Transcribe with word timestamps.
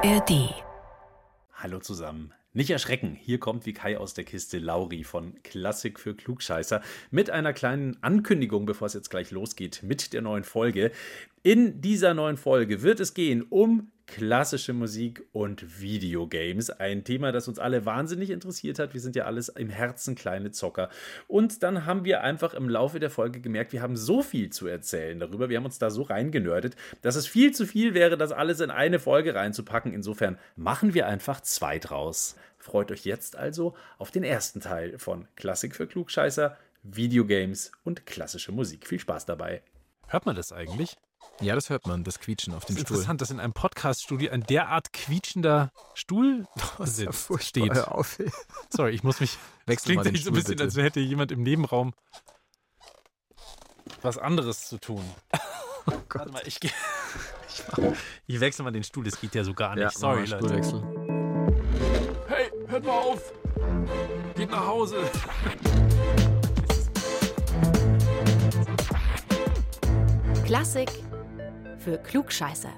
ARD. 0.00 0.54
Hallo 1.54 1.80
zusammen. 1.80 2.32
Nicht 2.52 2.70
erschrecken, 2.70 3.18
hier 3.20 3.40
kommt 3.40 3.66
wie 3.66 3.72
Kai 3.72 3.98
aus 3.98 4.14
der 4.14 4.22
Kiste 4.22 4.58
Lauri 4.60 5.02
von 5.02 5.42
Klassik 5.42 5.98
für 5.98 6.14
Klugscheißer 6.14 6.82
mit 7.10 7.30
einer 7.30 7.52
kleinen 7.52 8.00
Ankündigung, 8.00 8.64
bevor 8.64 8.86
es 8.86 8.94
jetzt 8.94 9.10
gleich 9.10 9.32
losgeht 9.32 9.82
mit 9.82 10.12
der 10.12 10.22
neuen 10.22 10.44
Folge. 10.44 10.92
In 11.42 11.80
dieser 11.80 12.14
neuen 12.14 12.36
Folge 12.36 12.82
wird 12.82 13.00
es 13.00 13.12
gehen 13.12 13.42
um 13.42 13.90
klassische 14.08 14.72
Musik 14.72 15.22
und 15.32 15.80
Videogames. 15.80 16.70
Ein 16.70 17.04
Thema, 17.04 17.30
das 17.30 17.46
uns 17.46 17.58
alle 17.58 17.84
wahnsinnig 17.86 18.30
interessiert 18.30 18.78
hat. 18.78 18.94
Wir 18.94 19.00
sind 19.00 19.14
ja 19.14 19.26
alles 19.26 19.50
im 19.50 19.68
Herzen 19.68 20.14
kleine 20.16 20.50
Zocker. 20.50 20.88
Und 21.28 21.62
dann 21.62 21.86
haben 21.86 22.04
wir 22.04 22.22
einfach 22.22 22.54
im 22.54 22.68
Laufe 22.68 22.98
der 22.98 23.10
Folge 23.10 23.40
gemerkt, 23.40 23.72
wir 23.72 23.82
haben 23.82 23.96
so 23.96 24.22
viel 24.22 24.50
zu 24.50 24.66
erzählen 24.66 25.20
darüber. 25.20 25.48
Wir 25.48 25.58
haben 25.58 25.66
uns 25.66 25.78
da 25.78 25.90
so 25.90 26.02
reingenördet, 26.02 26.74
dass 27.02 27.16
es 27.16 27.28
viel 27.28 27.54
zu 27.54 27.66
viel 27.66 27.94
wäre, 27.94 28.16
das 28.16 28.32
alles 28.32 28.60
in 28.60 28.70
eine 28.70 28.98
Folge 28.98 29.34
reinzupacken. 29.34 29.92
Insofern 29.92 30.38
machen 30.56 30.94
wir 30.94 31.06
einfach 31.06 31.42
zwei 31.42 31.78
draus. 31.78 32.34
Freut 32.56 32.90
euch 32.90 33.04
jetzt 33.04 33.36
also 33.36 33.74
auf 33.98 34.10
den 34.10 34.24
ersten 34.24 34.60
Teil 34.60 34.98
von 34.98 35.28
Klassik 35.36 35.76
für 35.76 35.86
Klugscheißer, 35.86 36.56
Videogames 36.82 37.72
und 37.84 38.06
klassische 38.06 38.52
Musik. 38.52 38.86
Viel 38.86 38.98
Spaß 38.98 39.26
dabei. 39.26 39.62
Hört 40.06 40.24
man 40.24 40.34
das 40.34 40.52
eigentlich? 40.52 40.96
Ja, 41.40 41.54
das 41.54 41.70
hört 41.70 41.86
man, 41.86 42.02
das 42.02 42.18
Quietschen 42.18 42.52
auf 42.52 42.64
dem 42.64 42.74
das 42.74 42.82
ist 42.82 42.88
Stuhl. 42.88 42.96
Interessant, 42.96 43.20
dass 43.20 43.30
in 43.30 43.38
einem 43.38 43.52
Podcast-Studio 43.52 44.32
ein 44.32 44.42
derart 44.42 44.92
quietschender 44.92 45.70
Stuhl 45.94 46.46
sitzt, 46.80 47.30
ja 47.30 47.38
steht. 47.38 47.74
Hör 47.74 47.94
auf. 47.94 48.18
Sorry, 48.70 48.92
ich 48.92 49.04
muss 49.04 49.20
mich. 49.20 49.38
Wechsel 49.66 49.94
mal 49.94 50.02
klingt 50.02 50.06
den 50.06 50.14
echt 50.16 50.24
so 50.24 50.30
ein 50.30 50.34
bisschen, 50.34 50.50
bitte. 50.52 50.64
als 50.64 50.76
hätte 50.76 51.00
jemand 51.00 51.30
im 51.30 51.42
Nebenraum 51.42 51.94
was 54.02 54.18
anderes 54.18 54.68
zu 54.68 54.78
tun. 54.78 55.04
Oh 55.86 55.92
Warte 56.12 56.32
mal, 56.32 56.42
ich. 56.44 56.58
Ich, 56.62 56.72
ich 58.26 58.40
wechsle 58.40 58.64
mal 58.64 58.70
den 58.70 58.84
Stuhl, 58.84 59.04
das 59.04 59.20
geht 59.20 59.34
ja 59.34 59.44
so 59.44 59.54
gar 59.54 59.74
nicht. 59.74 59.82
Ja, 59.82 59.90
Sorry, 59.90 60.26
Leute. 60.26 60.36
Stuhlwechsel. 60.38 60.82
Hey, 62.28 62.50
hört 62.66 62.84
mal 62.84 62.92
auf! 62.92 63.32
Geht 64.36 64.50
nach 64.50 64.66
Hause! 64.66 65.10
Klassik 70.44 70.88
für 71.78 71.98
Klugscheißer. 71.98 72.72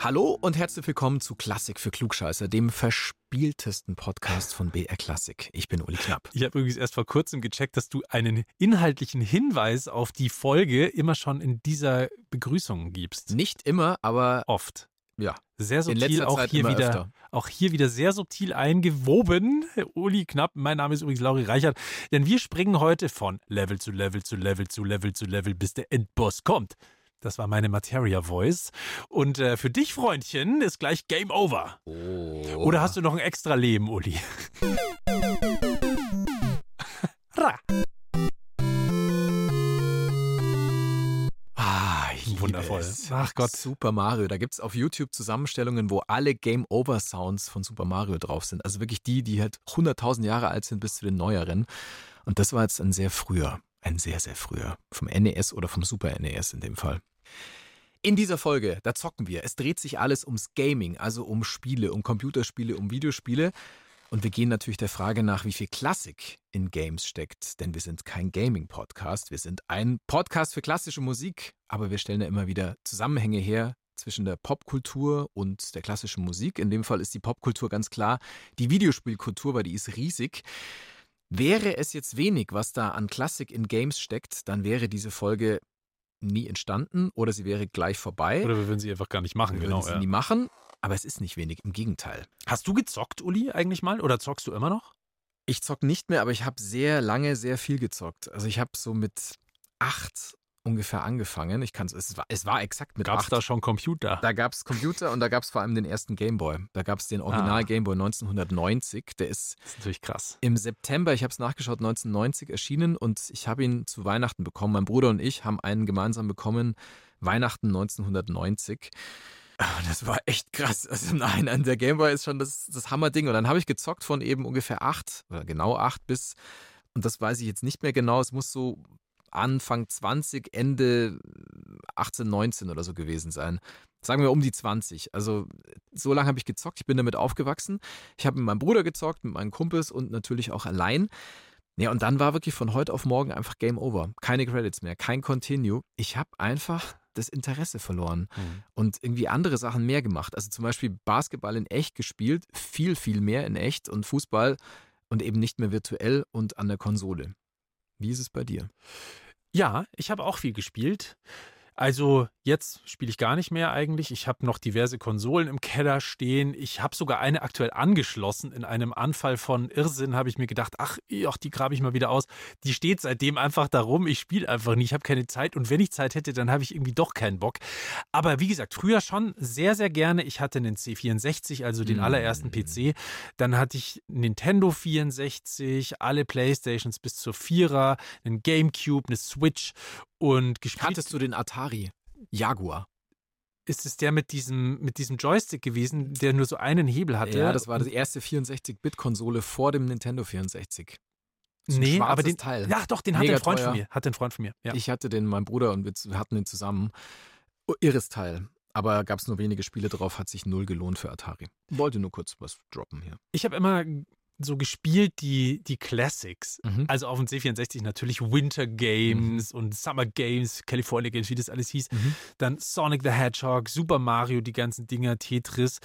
Hallo 0.00 0.36
und 0.40 0.56
herzlich 0.56 0.86
willkommen 0.86 1.20
zu 1.20 1.34
Klassik 1.34 1.80
für 1.80 1.90
Klugscheißer, 1.90 2.48
dem 2.48 2.70
verspieltesten 2.70 3.96
Podcast 3.96 4.54
von 4.54 4.70
BR 4.70 4.96
Klassik. 4.96 5.50
Ich 5.52 5.68
bin 5.68 5.82
Uli 5.82 5.96
Knapp. 5.96 6.28
Ich 6.32 6.42
habe 6.42 6.58
übrigens 6.58 6.76
erst 6.76 6.94
vor 6.94 7.04
kurzem 7.06 7.40
gecheckt, 7.40 7.76
dass 7.76 7.88
du 7.88 8.02
einen 8.08 8.44
inhaltlichen 8.58 9.20
Hinweis 9.20 9.88
auf 9.88 10.12
die 10.12 10.28
Folge 10.28 10.86
immer 10.86 11.14
schon 11.14 11.40
in 11.40 11.62
dieser 11.64 12.08
Begrüßung 12.30 12.92
gibst. 12.92 13.34
Nicht 13.34 13.66
immer, 13.66 13.96
aber 14.02 14.44
Oft. 14.46 14.88
ja, 15.18 15.34
Sehr 15.58 15.78
in 15.78 15.82
subtil, 15.84 16.00
letzter 16.08 16.28
auch 16.28 16.36
Zeit 16.36 16.50
hier 16.50 16.60
immer 16.60 16.70
wieder, 16.70 16.88
öfter. 16.88 17.10
auch 17.30 17.48
hier 17.48 17.72
wieder 17.72 17.88
sehr 17.88 18.12
subtil 18.12 18.52
eingewoben. 18.52 19.64
Uli 19.94 20.24
Knapp, 20.24 20.52
mein 20.54 20.76
Name 20.78 20.94
ist 20.94 21.02
übrigens 21.02 21.20
Lauri 21.20 21.44
Reichert, 21.44 21.78
denn 22.12 22.26
wir 22.26 22.38
springen 22.38 22.80
heute 22.80 23.08
von 23.08 23.38
Level 23.48 23.78
zu 23.78 23.90
Level 23.92 24.22
zu 24.22 24.36
Level 24.36 24.68
zu 24.68 24.84
Level 24.84 25.12
zu 25.14 25.24
Level, 25.24 25.54
bis 25.54 25.74
der 25.74 25.90
Endboss 25.92 26.44
kommt. 26.44 26.74
Das 27.26 27.38
war 27.38 27.48
meine 27.48 27.68
Materia 27.68 28.22
Voice. 28.22 28.70
Und 29.08 29.40
äh, 29.40 29.56
für 29.56 29.68
dich, 29.68 29.94
Freundchen, 29.94 30.62
ist 30.62 30.78
gleich 30.78 31.08
Game 31.08 31.32
Over. 31.32 31.80
Oh. 31.84 32.54
Oder 32.54 32.80
hast 32.80 32.96
du 32.96 33.00
noch 33.00 33.14
ein 33.14 33.18
extra 33.18 33.56
Leben, 33.56 33.88
Uli? 33.88 34.16
Ra. 37.36 37.58
Ah, 41.56 42.10
Wundervoll. 42.38 42.84
Ach 43.10 43.34
Gott. 43.34 43.50
Super 43.50 43.90
Mario. 43.90 44.28
Da 44.28 44.36
gibt 44.36 44.52
es 44.52 44.60
auf 44.60 44.76
YouTube 44.76 45.12
Zusammenstellungen, 45.12 45.90
wo 45.90 46.02
alle 46.06 46.36
Game 46.36 46.64
Over 46.68 47.00
Sounds 47.00 47.48
von 47.48 47.64
Super 47.64 47.86
Mario 47.86 48.18
drauf 48.18 48.44
sind. 48.44 48.64
Also 48.64 48.78
wirklich 48.78 49.02
die, 49.02 49.24
die 49.24 49.40
halt 49.40 49.56
100.000 49.68 50.24
Jahre 50.24 50.46
alt 50.46 50.64
sind 50.64 50.78
bis 50.78 50.98
zu 50.98 51.06
den 51.06 51.16
neueren. 51.16 51.66
Und 52.24 52.38
das 52.38 52.52
war 52.52 52.62
jetzt 52.62 52.80
ein 52.80 52.92
sehr 52.92 53.10
früher, 53.10 53.58
ein 53.80 53.98
sehr, 53.98 54.20
sehr 54.20 54.36
früher. 54.36 54.78
Vom 54.92 55.08
NES 55.08 55.52
oder 55.52 55.66
vom 55.66 55.82
Super 55.82 56.16
NES 56.20 56.52
in 56.52 56.60
dem 56.60 56.76
Fall. 56.76 57.00
In 58.02 58.14
dieser 58.14 58.38
Folge, 58.38 58.78
da 58.82 58.94
zocken 58.94 59.26
wir. 59.26 59.42
Es 59.42 59.56
dreht 59.56 59.80
sich 59.80 59.98
alles 59.98 60.24
ums 60.24 60.54
Gaming, 60.54 60.96
also 60.96 61.24
um 61.24 61.42
Spiele, 61.42 61.92
um 61.92 62.02
Computerspiele, 62.02 62.76
um 62.76 62.90
Videospiele. 62.90 63.50
Und 64.10 64.22
wir 64.22 64.30
gehen 64.30 64.48
natürlich 64.48 64.76
der 64.76 64.88
Frage 64.88 65.24
nach, 65.24 65.44
wie 65.44 65.52
viel 65.52 65.66
Klassik 65.66 66.38
in 66.52 66.70
Games 66.70 67.04
steckt, 67.04 67.58
denn 67.60 67.74
wir 67.74 67.80
sind 67.80 68.04
kein 68.04 68.30
Gaming-Podcast, 68.30 69.32
wir 69.32 69.38
sind 69.38 69.62
ein 69.66 69.98
Podcast 70.06 70.54
für 70.54 70.62
klassische 70.62 71.00
Musik, 71.00 71.54
aber 71.66 71.90
wir 71.90 71.98
stellen 71.98 72.20
ja 72.20 72.28
immer 72.28 72.46
wieder 72.46 72.76
Zusammenhänge 72.84 73.38
her 73.38 73.74
zwischen 73.96 74.24
der 74.24 74.36
Popkultur 74.36 75.28
und 75.34 75.74
der 75.74 75.82
klassischen 75.82 76.24
Musik. 76.24 76.60
In 76.60 76.70
dem 76.70 76.84
Fall 76.84 77.00
ist 77.00 77.14
die 77.14 77.18
Popkultur 77.18 77.68
ganz 77.68 77.90
klar 77.90 78.20
die 78.58 78.70
Videospielkultur, 78.70 79.54
weil 79.54 79.64
die 79.64 79.74
ist 79.74 79.96
riesig. 79.96 80.42
Wäre 81.28 81.76
es 81.76 81.92
jetzt 81.92 82.16
wenig, 82.16 82.48
was 82.52 82.72
da 82.72 82.90
an 82.90 83.08
Klassik 83.08 83.50
in 83.50 83.66
Games 83.66 83.98
steckt, 83.98 84.46
dann 84.48 84.62
wäre 84.62 84.88
diese 84.88 85.10
Folge 85.10 85.58
nie 86.20 86.46
entstanden 86.46 87.10
oder 87.14 87.32
sie 87.32 87.44
wäre 87.44 87.66
gleich 87.66 87.98
vorbei. 87.98 88.44
Oder 88.44 88.56
wir 88.56 88.68
würden 88.68 88.80
sie 88.80 88.90
einfach 88.90 89.08
gar 89.08 89.22
nicht 89.22 89.34
machen, 89.34 89.54
wir 89.60 89.66
genau. 89.68 89.76
würden 89.78 89.84
sie 89.86 89.92
Ja. 89.92 89.98
nie 89.98 90.06
machen. 90.06 90.48
Aber 90.80 90.94
es 90.94 91.04
ist 91.04 91.20
nicht 91.20 91.36
wenig, 91.36 91.58
im 91.64 91.72
Gegenteil. 91.72 92.26
Hast 92.46 92.68
du 92.68 92.74
gezockt, 92.74 93.20
Uli, 93.22 93.50
eigentlich 93.50 93.82
mal? 93.82 94.00
Oder 94.00 94.18
zockst 94.18 94.46
du 94.46 94.52
immer 94.52 94.70
noch? 94.70 94.94
Ich 95.46 95.62
zock 95.62 95.82
nicht 95.82 96.10
mehr, 96.10 96.22
aber 96.22 96.32
ich 96.32 96.44
habe 96.44 96.60
sehr 96.60 97.00
lange 97.00 97.36
sehr 97.36 97.56
viel 97.58 97.78
gezockt. 97.78 98.30
Also 98.32 98.46
ich 98.46 98.58
habe 98.58 98.70
so 98.76 98.94
mit 98.94 99.36
acht 99.78 100.36
ungefähr 100.66 101.02
angefangen. 101.04 101.62
Ich 101.62 101.72
kann 101.72 101.86
es 101.86 102.16
war, 102.16 102.24
es 102.28 102.44
war 102.44 102.60
exakt 102.60 102.98
mit 102.98 103.06
Gab 103.06 103.20
es 103.20 103.28
da 103.28 103.40
schon 103.40 103.60
Computer? 103.60 104.18
Da 104.20 104.32
gab 104.32 104.52
es 104.52 104.64
Computer 104.64 105.12
und 105.12 105.20
da 105.20 105.28
gab 105.28 105.42
es 105.44 105.50
vor 105.50 105.62
allem 105.62 105.74
den 105.74 105.84
ersten 105.84 106.16
Gameboy. 106.16 106.58
Da 106.74 106.82
gab 106.82 106.98
es 106.98 107.08
den 107.08 107.20
Original 107.22 107.60
Ah. 107.60 107.62
Gameboy 107.62 107.94
1990. 107.94 109.12
Der 109.18 109.28
ist 109.28 109.56
Das 109.62 109.70
ist 109.72 109.78
natürlich 109.78 110.00
krass. 110.02 110.38
im 110.40 110.56
September, 110.56 111.14
ich 111.14 111.22
habe 111.22 111.30
es 111.30 111.38
nachgeschaut, 111.38 111.78
1990 111.78 112.50
erschienen 112.50 112.96
und 112.96 113.20
ich 113.30 113.48
habe 113.48 113.64
ihn 113.64 113.86
zu 113.86 114.04
Weihnachten 114.04 114.44
bekommen. 114.44 114.72
Mein 114.74 114.84
Bruder 114.84 115.08
und 115.10 115.20
ich 115.20 115.44
haben 115.44 115.60
einen 115.60 115.86
gemeinsam 115.86 116.28
bekommen, 116.28 116.74
Weihnachten 117.20 117.68
1990. 117.68 118.90
Ah, 119.58 119.64
Das 119.88 120.06
war 120.06 120.18
echt 120.26 120.52
krass. 120.52 120.86
Also 120.86 121.14
nein, 121.16 121.48
an 121.48 121.62
der 121.62 121.76
Gameboy 121.76 122.12
ist 122.12 122.24
schon 122.24 122.38
das, 122.38 122.66
das 122.66 122.90
Hammerding. 122.90 123.26
Und 123.28 123.32
dann 123.34 123.48
habe 123.48 123.58
ich 123.58 123.66
gezockt 123.66 124.04
von 124.04 124.20
eben 124.20 124.44
ungefähr 124.44 124.82
acht, 124.82 125.24
oder 125.30 125.44
genau 125.44 125.76
acht 125.76 126.06
bis, 126.06 126.34
und 126.94 127.04
das 127.04 127.20
weiß 127.20 127.40
ich 127.40 127.46
jetzt 127.46 127.62
nicht 127.62 127.82
mehr 127.82 127.92
genau, 127.92 128.20
es 128.20 128.32
muss 128.32 128.52
so 128.52 128.78
Anfang 129.36 129.88
20, 129.88 130.52
Ende 130.52 131.18
18, 131.94 132.28
19 132.28 132.70
oder 132.70 132.82
so 132.84 132.94
gewesen 132.94 133.30
sein. 133.30 133.60
Sagen 134.02 134.22
wir 134.22 134.30
um 134.30 134.40
die 134.40 134.52
20. 134.52 135.14
Also 135.14 135.46
so 135.92 136.12
lange 136.14 136.28
habe 136.28 136.38
ich 136.38 136.44
gezockt, 136.44 136.80
ich 136.80 136.86
bin 136.86 136.96
damit 136.96 137.16
aufgewachsen. 137.16 137.78
Ich 138.18 138.26
habe 138.26 138.36
mit 138.36 138.46
meinem 138.46 138.58
Bruder 138.58 138.82
gezockt, 138.82 139.24
mit 139.24 139.34
meinen 139.34 139.50
Kumpels 139.50 139.90
und 139.90 140.10
natürlich 140.10 140.52
auch 140.52 140.66
allein. 140.66 141.08
Ja, 141.78 141.90
und 141.90 142.02
dann 142.02 142.18
war 142.18 142.32
wirklich 142.32 142.54
von 142.54 142.72
heute 142.72 142.94
auf 142.94 143.04
morgen 143.04 143.32
einfach 143.32 143.58
Game 143.58 143.76
Over. 143.78 144.12
Keine 144.22 144.46
Credits 144.46 144.80
mehr, 144.82 144.96
kein 144.96 145.20
Continue. 145.20 145.82
Ich 145.96 146.16
habe 146.16 146.30
einfach 146.38 146.96
das 147.14 147.28
Interesse 147.28 147.78
verloren 147.78 148.28
Hm. 148.34 148.62
und 148.74 148.98
irgendwie 149.02 149.28
andere 149.28 149.58
Sachen 149.58 149.84
mehr 149.84 150.02
gemacht. 150.02 150.34
Also 150.34 150.48
zum 150.50 150.62
Beispiel 150.62 150.96
Basketball 151.04 151.56
in 151.56 151.66
echt 151.66 151.94
gespielt, 151.94 152.44
viel, 152.52 152.94
viel 152.94 153.20
mehr 153.20 153.46
in 153.46 153.56
echt 153.56 153.88
und 153.88 154.06
Fußball 154.06 154.56
und 155.08 155.22
eben 155.22 155.38
nicht 155.40 155.58
mehr 155.58 155.72
virtuell 155.72 156.24
und 156.32 156.58
an 156.58 156.68
der 156.68 156.78
Konsole. 156.78 157.34
Wie 157.98 158.10
ist 158.10 158.20
es 158.20 158.30
bei 158.30 158.44
dir? 158.44 158.68
Ja, 159.56 159.86
ich 159.96 160.10
habe 160.10 160.22
auch 160.22 160.36
viel 160.36 160.52
gespielt. 160.52 161.16
Also 161.76 162.28
jetzt 162.42 162.80
spiele 162.88 163.10
ich 163.10 163.18
gar 163.18 163.36
nicht 163.36 163.50
mehr 163.50 163.70
eigentlich. 163.72 164.10
Ich 164.10 164.26
habe 164.26 164.46
noch 164.46 164.56
diverse 164.56 164.96
Konsolen 164.98 165.46
im 165.46 165.60
Keller 165.60 166.00
stehen. 166.00 166.54
Ich 166.54 166.80
habe 166.80 166.96
sogar 166.96 167.20
eine 167.20 167.42
aktuell 167.42 167.70
angeschlossen. 167.70 168.52
In 168.52 168.64
einem 168.64 168.94
Anfall 168.94 169.36
von 169.36 169.68
Irrsinn 169.68 170.14
habe 170.14 170.30
ich 170.30 170.38
mir 170.38 170.46
gedacht, 170.46 170.76
ach, 170.78 170.98
ach 171.26 171.36
die 171.36 171.50
grabe 171.50 171.74
ich 171.74 171.82
mal 171.82 171.92
wieder 171.92 172.08
aus. 172.08 172.24
Die 172.64 172.72
steht 172.72 173.00
seitdem 173.02 173.36
einfach 173.36 173.68
da 173.68 173.80
rum. 173.80 174.06
Ich 174.06 174.20
spiele 174.20 174.48
einfach 174.48 174.74
nicht. 174.74 174.86
Ich 174.86 174.92
habe 174.94 175.02
keine 175.02 175.26
Zeit. 175.26 175.54
Und 175.54 175.68
wenn 175.68 175.80
ich 175.80 175.90
Zeit 175.92 176.14
hätte, 176.14 176.32
dann 176.32 176.50
habe 176.50 176.62
ich 176.62 176.74
irgendwie 176.74 176.94
doch 176.94 177.12
keinen 177.12 177.38
Bock. 177.38 177.58
Aber 178.10 178.40
wie 178.40 178.48
gesagt, 178.48 178.72
früher 178.74 179.02
schon 179.02 179.34
sehr, 179.36 179.74
sehr 179.74 179.90
gerne. 179.90 180.22
Ich 180.22 180.40
hatte 180.40 180.58
einen 180.58 180.76
C64, 180.76 181.64
also 181.64 181.84
den 181.84 181.98
Mm. 181.98 182.04
allerersten 182.04 182.50
PC. 182.50 182.94
Dann 183.36 183.58
hatte 183.58 183.76
ich 183.76 184.02
Nintendo 184.08 184.70
64, 184.70 186.00
alle 186.00 186.24
Playstations 186.24 186.98
bis 187.00 187.16
zur 187.16 187.34
Vierer, 187.34 187.96
einen 188.24 188.42
Gamecube, 188.42 189.08
eine 189.08 189.16
Switch 189.16 189.72
und 190.18 190.60
gespielt. 190.60 190.86
Hattest 190.86 191.12
du 191.12 191.18
den 191.18 191.34
Atari 191.34 191.90
Jaguar? 192.30 192.86
ist 193.68 193.84
es 193.84 193.96
der 193.96 194.12
mit 194.12 194.32
diesem, 194.32 194.80
mit 194.80 194.98
diesem 194.98 195.16
Joystick 195.16 195.62
gewesen, 195.62 196.14
der 196.14 196.32
nur 196.32 196.46
so 196.46 196.56
einen 196.56 196.86
Hebel 196.86 197.18
hatte? 197.18 197.38
Ja, 197.38 197.52
das 197.52 197.66
war 197.66 197.78
die 197.78 197.92
erste 197.92 198.20
64-Bit-Konsole 198.20 199.42
vor 199.42 199.72
dem 199.72 199.86
Nintendo 199.86 200.24
64. 200.24 200.96
So 201.68 201.80
nee, 201.80 202.00
aber 202.00 202.22
den, 202.22 202.36
Teil. 202.36 202.68
ja, 202.70 202.84
doch, 202.86 203.00
den 203.00 203.16
hat 203.16 203.22
Mega 203.22 203.34
ein 203.34 203.40
Freund 203.40 203.58
teuer. 203.58 203.68
von 203.68 203.76
mir. 203.76 203.86
Hat 203.90 204.06
ein 204.06 204.14
Freund 204.14 204.32
von 204.32 204.44
mir. 204.44 204.52
Ja. 204.62 204.72
Ich 204.74 204.88
hatte 204.88 205.08
den, 205.08 205.26
mein 205.26 205.44
Bruder 205.44 205.72
und 205.72 205.84
wir 205.84 206.18
hatten 206.18 206.36
den 206.36 206.46
zusammen. 206.46 206.90
Oh, 207.66 207.74
irres 207.80 208.08
Teil. 208.08 208.48
Aber 208.72 209.02
gab 209.04 209.18
es 209.18 209.26
nur 209.26 209.38
wenige 209.38 209.64
Spiele 209.64 209.88
drauf, 209.88 210.18
hat 210.18 210.28
sich 210.28 210.46
null 210.46 210.64
gelohnt 210.64 210.98
für 210.98 211.10
Atari. 211.10 211.48
Wollte 211.70 211.98
nur 211.98 212.12
kurz 212.12 212.36
was 212.38 212.58
droppen 212.70 213.02
hier. 213.02 213.16
Ich 213.32 213.44
habe 213.44 213.56
immer 213.56 213.84
so 214.38 214.56
gespielt 214.56 215.14
die, 215.20 215.62
die 215.62 215.76
Classics. 215.76 216.58
Mhm. 216.64 216.84
Also 216.88 217.06
auf 217.06 217.18
dem 217.18 217.26
C64 217.26 217.82
natürlich 217.82 218.20
Winter 218.20 218.66
Games 218.66 219.52
und 219.52 219.74
Summer 219.74 220.06
Games, 220.06 220.62
California 220.66 221.10
Games, 221.10 221.30
wie 221.30 221.34
das 221.34 221.48
alles 221.48 221.68
hieß. 221.70 221.90
Mhm. 221.90 222.14
Dann 222.38 222.58
Sonic 222.58 223.02
the 223.02 223.10
Hedgehog, 223.10 223.68
Super 223.68 223.98
Mario, 223.98 224.40
die 224.40 224.52
ganzen 224.52 224.86
Dinger, 224.86 225.18
Tetris. 225.18 225.78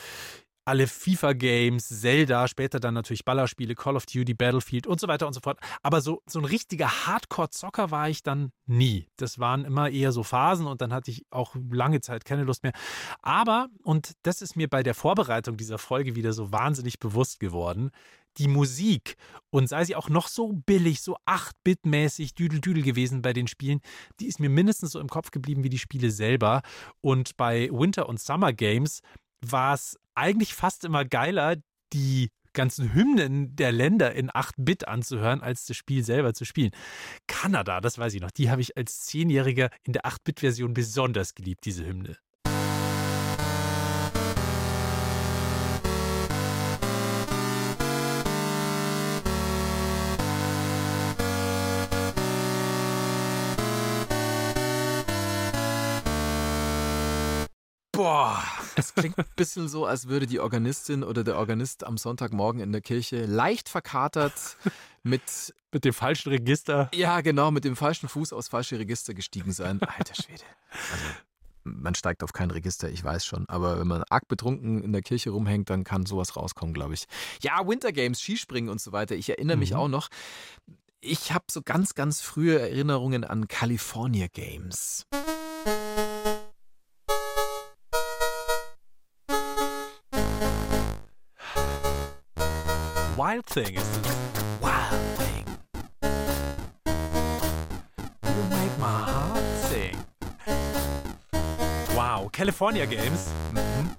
alle 0.63 0.87
FIFA-Games, 0.87 1.87
Zelda, 2.01 2.47
später 2.47 2.79
dann 2.79 2.93
natürlich 2.93 3.25
Ballerspiele, 3.25 3.73
Call 3.75 3.95
of 3.95 4.05
Duty, 4.05 4.33
Battlefield 4.33 4.85
und 4.85 4.99
so 4.99 5.07
weiter 5.07 5.25
und 5.27 5.33
so 5.33 5.39
fort. 5.41 5.59
Aber 5.81 6.01
so, 6.01 6.21
so 6.27 6.39
ein 6.39 6.45
richtiger 6.45 7.07
Hardcore-Zocker 7.07 7.89
war 7.89 8.09
ich 8.09 8.21
dann 8.21 8.51
nie. 8.67 9.07
Das 9.17 9.39
waren 9.39 9.65
immer 9.65 9.89
eher 9.89 10.11
so 10.11 10.23
Phasen 10.23 10.67
und 10.67 10.81
dann 10.81 10.93
hatte 10.93 11.09
ich 11.11 11.25
auch 11.31 11.55
lange 11.71 12.01
Zeit 12.01 12.25
keine 12.25 12.43
Lust 12.43 12.63
mehr. 12.63 12.73
Aber, 13.21 13.67
und 13.83 14.13
das 14.21 14.41
ist 14.41 14.55
mir 14.55 14.69
bei 14.69 14.83
der 14.83 14.93
Vorbereitung 14.93 15.57
dieser 15.57 15.79
Folge 15.79 16.15
wieder 16.15 16.31
so 16.31 16.51
wahnsinnig 16.51 16.99
bewusst 16.99 17.39
geworden, 17.39 17.89
die 18.37 18.47
Musik 18.47 19.15
und 19.49 19.67
sei 19.67 19.85
sie 19.85 19.95
auch 19.95 20.09
noch 20.09 20.27
so 20.27 20.53
billig, 20.65 21.01
so 21.01 21.17
8-Bit-mäßig, 21.25 22.33
Düdel-Düdel 22.35 22.83
gewesen 22.83 23.21
bei 23.21 23.33
den 23.33 23.47
Spielen, 23.47 23.81
die 24.19 24.27
ist 24.27 24.39
mir 24.39 24.49
mindestens 24.49 24.91
so 24.91 24.99
im 24.99 25.09
Kopf 25.09 25.31
geblieben 25.31 25.63
wie 25.63 25.69
die 25.69 25.79
Spiele 25.79 26.11
selber. 26.11 26.61
Und 27.01 27.37
bei 27.37 27.69
Winter- 27.71 28.07
und 28.07 28.19
Summer 28.19 28.53
Games 28.53 29.01
war 29.45 29.73
es 29.73 29.97
eigentlich 30.15 30.53
fast 30.53 30.85
immer 30.85 31.05
geiler, 31.05 31.57
die 31.93 32.29
ganzen 32.53 32.93
Hymnen 32.93 33.55
der 33.55 33.71
Länder 33.71 34.13
in 34.13 34.29
8-Bit 34.29 34.87
anzuhören, 34.87 35.41
als 35.41 35.65
das 35.65 35.77
Spiel 35.77 36.03
selber 36.03 36.33
zu 36.33 36.45
spielen. 36.45 36.71
Kanada, 37.27 37.79
das 37.81 37.97
weiß 37.97 38.13
ich 38.13 38.21
noch, 38.21 38.31
die 38.31 38.49
habe 38.49 38.61
ich 38.61 38.77
als 38.77 39.01
Zehnjähriger 39.01 39.69
in 39.83 39.93
der 39.93 40.05
8-Bit-Version 40.05 40.73
besonders 40.73 41.33
geliebt, 41.33 41.65
diese 41.65 41.85
Hymne. 41.85 42.17
Boah, 58.01 58.41
das 58.75 58.95
klingt 58.95 59.19
ein 59.19 59.25
bisschen 59.35 59.67
so, 59.67 59.85
als 59.85 60.07
würde 60.07 60.25
die 60.25 60.39
Organistin 60.39 61.03
oder 61.03 61.23
der 61.23 61.37
Organist 61.37 61.83
am 61.83 61.99
Sonntagmorgen 61.99 62.59
in 62.59 62.71
der 62.71 62.81
Kirche 62.81 63.27
leicht 63.27 63.69
verkatert 63.69 64.57
mit. 65.03 65.21
Mit 65.73 65.85
dem 65.85 65.93
falschen 65.93 66.27
Register. 66.33 66.89
Ja, 66.93 67.21
genau, 67.21 67.49
mit 67.49 67.63
dem 67.63 67.77
falschen 67.77 68.09
Fuß 68.09 68.33
aufs 68.33 68.49
falsche 68.49 68.77
Register 68.77 69.13
gestiegen 69.13 69.53
sein. 69.53 69.79
Alter 69.81 70.15
Schwede. 70.15 70.43
Also, 70.91 71.05
man 71.63 71.95
steigt 71.95 72.23
auf 72.23 72.33
kein 72.33 72.51
Register, 72.51 72.89
ich 72.89 73.01
weiß 73.01 73.25
schon. 73.25 73.47
Aber 73.47 73.79
wenn 73.79 73.87
man 73.87 74.03
arg 74.09 74.27
betrunken 74.27 74.83
in 74.83 74.91
der 74.91 75.01
Kirche 75.01 75.29
rumhängt, 75.29 75.69
dann 75.69 75.85
kann 75.85 76.05
sowas 76.05 76.35
rauskommen, 76.35 76.73
glaube 76.73 76.95
ich. 76.95 77.05
Ja, 77.39 77.65
Winter 77.65 77.93
Games, 77.93 78.19
Skispringen 78.19 78.69
und 78.69 78.81
so 78.81 78.91
weiter. 78.91 79.15
Ich 79.15 79.29
erinnere 79.29 79.55
mich 79.55 79.71
mhm. 79.71 79.77
auch 79.77 79.87
noch. 79.87 80.09
Ich 80.99 81.31
habe 81.31 81.45
so 81.49 81.61
ganz, 81.61 81.95
ganz 81.95 82.19
frühe 82.19 82.59
Erinnerungen 82.59 83.23
an 83.23 83.47
California 83.47 84.27
Games. 84.27 85.05
Wild 93.31 93.45
Thing 93.45 93.75
ist 93.75 93.81
es. 93.81 94.61
Wild 94.61 95.17
Thing. 95.17 95.45
You 98.25 98.43
make 98.49 98.77
my 98.77 99.05
heart 99.07 99.41
sing. 99.69 99.95
Wow, 101.95 102.29
California 102.33 102.85
Games. 102.85 103.29
Mhm. 103.53 103.91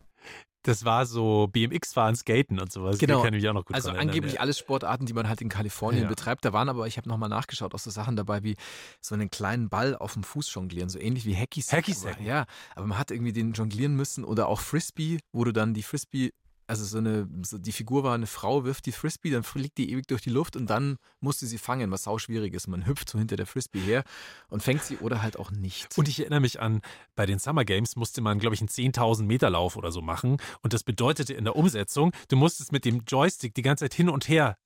Das 0.65 0.85
war 0.85 1.07
so 1.07 1.49
BMX-Fahren, 1.51 2.15
Skaten 2.15 2.61
und 2.61 2.71
sowas. 2.71 2.99
Genau. 2.99 3.17
Die 3.17 3.25
kann 3.25 3.35
ich 3.35 3.41
mich 3.41 3.49
auch 3.49 3.55
noch 3.55 3.65
gut 3.65 3.75
also 3.75 3.91
angeblich 3.91 4.35
ja. 4.35 4.41
alles 4.41 4.59
Sportarten, 4.59 5.07
die 5.07 5.15
man 5.15 5.29
halt 5.29 5.41
in 5.41 5.49
Kalifornien 5.49 6.05
ja. 6.05 6.09
betreibt. 6.11 6.45
Da 6.45 6.53
waren 6.53 6.69
aber, 6.69 6.87
ich 6.87 6.99
habe 6.99 7.09
nochmal 7.09 7.31
nachgeschaut, 7.31 7.75
auch 7.75 7.79
so 7.79 7.91
Sachen 7.91 8.17
dabei 8.17 8.45
wie 8.45 8.57
so 9.01 9.15
einen 9.15 9.31
kleinen 9.31 9.71
Ball 9.71 9.97
auf 9.97 10.13
dem 10.13 10.25
Fuß 10.25 10.53
jonglieren, 10.55 10.91
so 10.91 10.99
ähnlich 11.01 11.25
wie 11.25 11.35
Hacky 11.35 11.63
Sack. 11.63 11.79
Hacky 11.79 11.95
Sack. 11.95 12.21
Ja, 12.21 12.45
aber 12.77 12.87
man 12.87 12.99
hat 12.99 13.11
irgendwie 13.11 13.33
den 13.33 13.55
jonglieren 13.55 13.97
müssen 13.97 14.25
oder 14.25 14.47
auch 14.47 14.61
Frisbee, 14.61 15.19
wo 15.33 15.43
du 15.43 15.53
dann 15.53 15.73
die 15.73 15.83
Frisbee 15.83 16.33
also 16.67 16.85
so 16.85 16.99
eine, 16.99 17.29
so 17.43 17.59
die 17.59 17.73
Figur 17.73 18.05
war 18.05 18.15
eine 18.15 18.27
Frau, 18.27 18.65
wirft 18.65 18.87
die 18.87 18.93
Frisbee, 18.93 19.31
dann 19.31 19.43
fliegt 19.43 19.79
die 19.79 19.91
ewig 19.91 20.07
durch 20.07 20.23
die 20.23 20.31
Luft 20.31 20.57
und 20.57 20.69
dann 20.71 20.97
musste 21.21 21.47
sie 21.47 21.59
fangen, 21.59 21.91
was 21.91 22.05
sau 22.05 22.19
schwierig 22.19 22.55
ist. 22.55 22.69
Man 22.69 22.87
hüpft 22.87 23.09
so 23.09 23.19
hinter 23.19 23.37
der 23.37 23.47
Frisbee 23.47 23.81
her 23.81 24.05
und 24.49 24.63
fängt 24.63 24.83
sie 24.83 24.97
oder 24.99 25.23
halt 25.23 25.39
auch 25.39 25.51
nicht. 25.51 25.97
Und 25.99 26.09
ich 26.09 26.21
erinnere 26.21 26.41
mich 26.41 26.61
an, 26.61 26.81
bei 27.15 27.27
den 27.27 27.39
Summer 27.39 27.65
Games 27.65 27.97
musste 27.97 28.21
man, 28.21 28.39
glaube 28.39 28.55
ich, 28.55 28.61
einen 28.61 28.69
10.000 28.69 29.25
Meter 29.25 29.51
Lauf 29.51 29.77
oder 29.77 29.93
so 29.93 30.01
machen. 30.03 30.39
Und 30.63 30.73
das 30.73 30.83
bedeutete 30.83 31.35
in 31.35 31.45
der 31.45 31.57
Umsetzung, 31.57 32.13
du 32.29 32.37
musstest 32.37 32.73
mit 32.73 32.85
dem 32.85 33.03
Joystick 33.07 33.55
die 33.55 33.63
ganze 33.63 33.85
Zeit 33.85 33.95
hin 33.95 34.09
und 34.09 34.29
her 34.29 34.57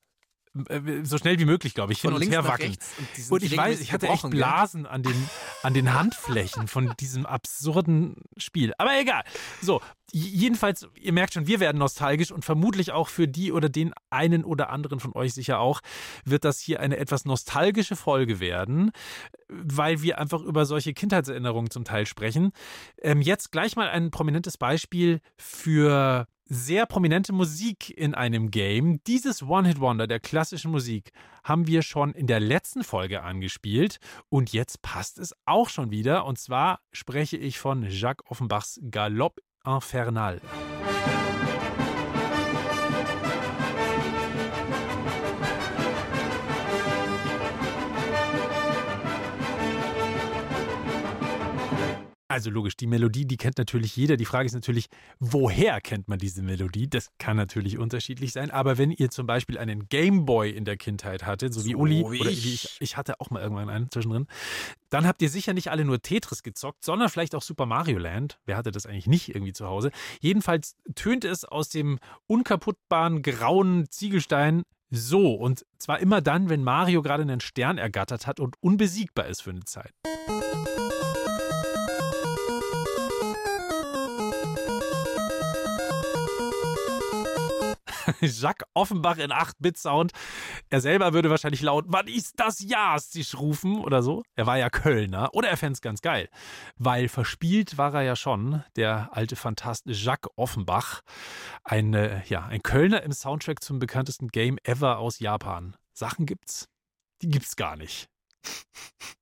äh, 0.69 1.05
so 1.05 1.19
schnell 1.19 1.39
wie 1.39 1.45
möglich, 1.45 1.75
glaube 1.75 1.93
ich, 1.93 2.01
hin 2.01 2.13
von 2.13 2.23
und 2.23 2.29
her 2.29 2.45
wackeln. 2.45 2.77
Und, 2.99 3.33
und, 3.33 3.43
ich 3.43 3.57
weiß, 3.57 3.81
ich 3.81 3.93
hatte 3.93 4.09
echt 4.09 4.29
Blasen 4.31 4.87
an 4.87 5.03
den, 5.03 5.29
an 5.63 5.75
den 5.75 5.93
Handflächen 5.93 6.69
von 6.69 6.95
diesem 6.99 7.27
absurden 7.27 8.23
Spiel. 8.37 8.73
Aber 8.79 8.99
egal. 8.99 9.25
So, 9.61 9.81
jedenfalls, 10.12 10.88
ihr 11.00 11.12
merkt 11.12 11.35
schon, 11.35 11.47
wir 11.47 11.61
werden 11.61 11.79
nostalgisch 11.79 12.32
und 12.32 12.44
vermutlich 12.44 12.93
auch 12.93 13.08
für 13.08 13.29
die 13.29 13.53
oder 13.53 13.69
den 13.69 13.93
einen 14.11 14.44
oder 14.44 14.70
anderen 14.70 15.00
von 15.00 15.14
euch 15.14 15.35
sicher 15.35 15.58
auch, 15.58 15.81
wird 16.25 16.44
das 16.44 16.61
hier 16.61 16.81
eine 16.81 16.97
etwas 16.97 17.25
nostalgische 17.25 17.97
Folge 17.97 18.41
werden, 18.41 18.93
weil 19.49 20.03
wir 20.03 20.19
einfach 20.19 20.43
über 20.43 20.67
solche 20.67 20.94
Kindheitserinnerungen 20.94 21.70
zum 21.70 21.85
Teil 21.85 22.06
sprechen. 22.06 22.53
Ähm, 23.03 23.20
jetzt 23.20 23.53
gleich 23.53 23.76
mal 23.76 23.88
ein 23.88 24.11
prominentes 24.11 24.56
Beispiel 24.56 25.20
für 25.37 26.26
sehr 26.49 26.87
prominente 26.87 27.32
Musik 27.32 27.91
in 27.91 28.14
einem 28.14 28.50
Game. 28.50 29.02
Dieses 29.05 29.43
One-Hit-Wonder 29.43 30.06
der 30.06 30.20
klassischen 30.20 30.70
Musik 30.70 31.11
haben 31.43 31.67
wir 31.67 31.82
schon 31.82 32.12
in 32.14 32.29
der 32.29 32.41
letzten 32.41 32.85
Folge 32.85 33.23
angespielt 33.23 33.99
und 34.29 34.52
jetzt 34.52 34.81
passt 34.81 35.19
es 35.19 35.35
auch 35.44 35.69
schon 35.69 35.91
wieder. 35.91 36.25
Und 36.25 36.38
zwar 36.38 36.81
spreche 36.93 37.37
ich 37.37 37.59
von 37.59 37.85
Jacques 37.88 38.25
Offenbachs 38.31 38.81
Galopp 38.91 39.41
Infernal. 39.67 40.39
Also 52.37 52.50
logisch, 52.50 52.77
die 52.77 52.87
Melodie, 52.87 53.25
die 53.25 53.38
kennt 53.38 53.56
natürlich 53.56 53.97
jeder. 53.97 54.19
Die 54.19 54.27
Frage 54.27 54.44
ist 54.44 54.53
natürlich, 54.53 54.88
woher 55.19 55.81
kennt 55.81 56.06
man 56.06 56.19
diese 56.19 56.43
Melodie? 56.43 56.87
Das 56.87 57.09
kann 57.17 57.38
natürlich 57.38 57.79
unterschiedlich 57.79 58.35
sein. 58.35 58.50
Aber 58.50 58.77
wenn 58.77 58.91
ihr 58.91 59.09
zum 59.09 59.27
Beispiel 59.27 59.56
einen 59.56 59.88
Gameboy 59.88 60.50
in 60.50 60.67
der 60.67 60.77
Kindheit 60.77 61.25
hattet, 61.25 61.55
so, 61.55 61.61
so 61.61 61.67
wie 61.67 61.75
Uli, 61.75 62.00
wie 62.00 62.21
oder 62.21 62.29
wie 62.29 62.53
ich, 62.53 62.77
ich 62.79 62.99
hatte 62.99 63.23
auch 63.23 63.31
mal 63.31 63.41
irgendwann 63.41 63.71
einen 63.71 63.91
zwischendrin, 63.91 64.27
dann 64.91 65.06
habt 65.06 65.23
ihr 65.23 65.31
sicher 65.31 65.55
nicht 65.55 65.71
alle 65.71 65.87
nur 65.87 66.03
Tetris 66.03 66.43
gezockt, 66.43 66.85
sondern 66.85 67.09
vielleicht 67.09 67.35
auch 67.35 67.41
Super 67.41 67.65
Mario 67.65 67.97
Land. 67.97 68.38
Wer 68.44 68.59
hatte 68.59 68.71
das 68.71 68.85
eigentlich 68.85 69.06
nicht 69.06 69.31
irgendwie 69.31 69.55
zu 69.55 69.67
Hause? 69.67 69.91
Jedenfalls 70.21 70.76
tönt 70.95 71.25
es 71.25 71.47
aus 71.47 71.71
dem 71.71 71.99
unkaputtbaren 72.26 73.23
grauen 73.23 73.88
Ziegelstein 73.88 74.64
so. 74.90 75.33
Und 75.33 75.64
zwar 75.78 76.00
immer 76.00 76.21
dann, 76.21 76.50
wenn 76.50 76.62
Mario 76.62 77.00
gerade 77.00 77.23
einen 77.23 77.40
Stern 77.40 77.78
ergattert 77.78 78.26
hat 78.26 78.40
und 78.40 78.57
unbesiegbar 78.61 79.26
ist 79.26 79.40
für 79.40 79.52
eine 79.52 79.64
Zeit. 79.64 79.95
Jacques 88.21 88.67
Offenbach 88.75 89.19
in 89.19 89.33
8-Bit-Sound. 89.33 90.13
Er 90.71 90.81
selber 90.81 91.13
würde 91.13 91.31
wahrscheinlich 91.31 91.63
laut, 91.63 91.87
wann 91.89 92.09
ist 92.09 92.35
das 92.37 92.61
Jahrstich 92.61 93.39
rufen 93.39 93.79
oder 93.79 94.03
so. 94.03 94.23
Er 94.35 94.47
war 94.47 94.59
ja 94.59 94.71
Kölner 94.71 95.31
oder 95.33 95.49
er 95.49 95.57
fände 95.57 95.75
es 95.75 95.81
ganz 95.81 96.03
geil. 96.03 96.29
Weil 96.77 97.09
verspielt 97.09 97.79
war 97.79 97.95
er 97.95 98.03
ja 98.03 98.17
schon, 98.17 98.63
der 98.77 99.11
alte 99.13 99.37
Fantast 99.37 99.85
Jacques 99.87 100.31
Offenbach. 100.37 101.03
Ein, 101.65 101.95
äh, 101.95 102.23
ja, 102.27 102.47
ein 102.47 102.63
Kölner 102.63 103.03
im 103.03 103.13
Soundtrack 103.13 103.63
zum 103.63 103.79
bekanntesten 103.79 104.29
Game 104.29 104.59
ever 104.65 104.99
aus 104.99 105.19
Japan. 105.19 105.77
Sachen 105.93 106.27
gibt's, 106.27 106.69
die 107.23 107.29
gibt's 107.29 107.57
gar 107.57 107.77
nicht. 107.77 108.09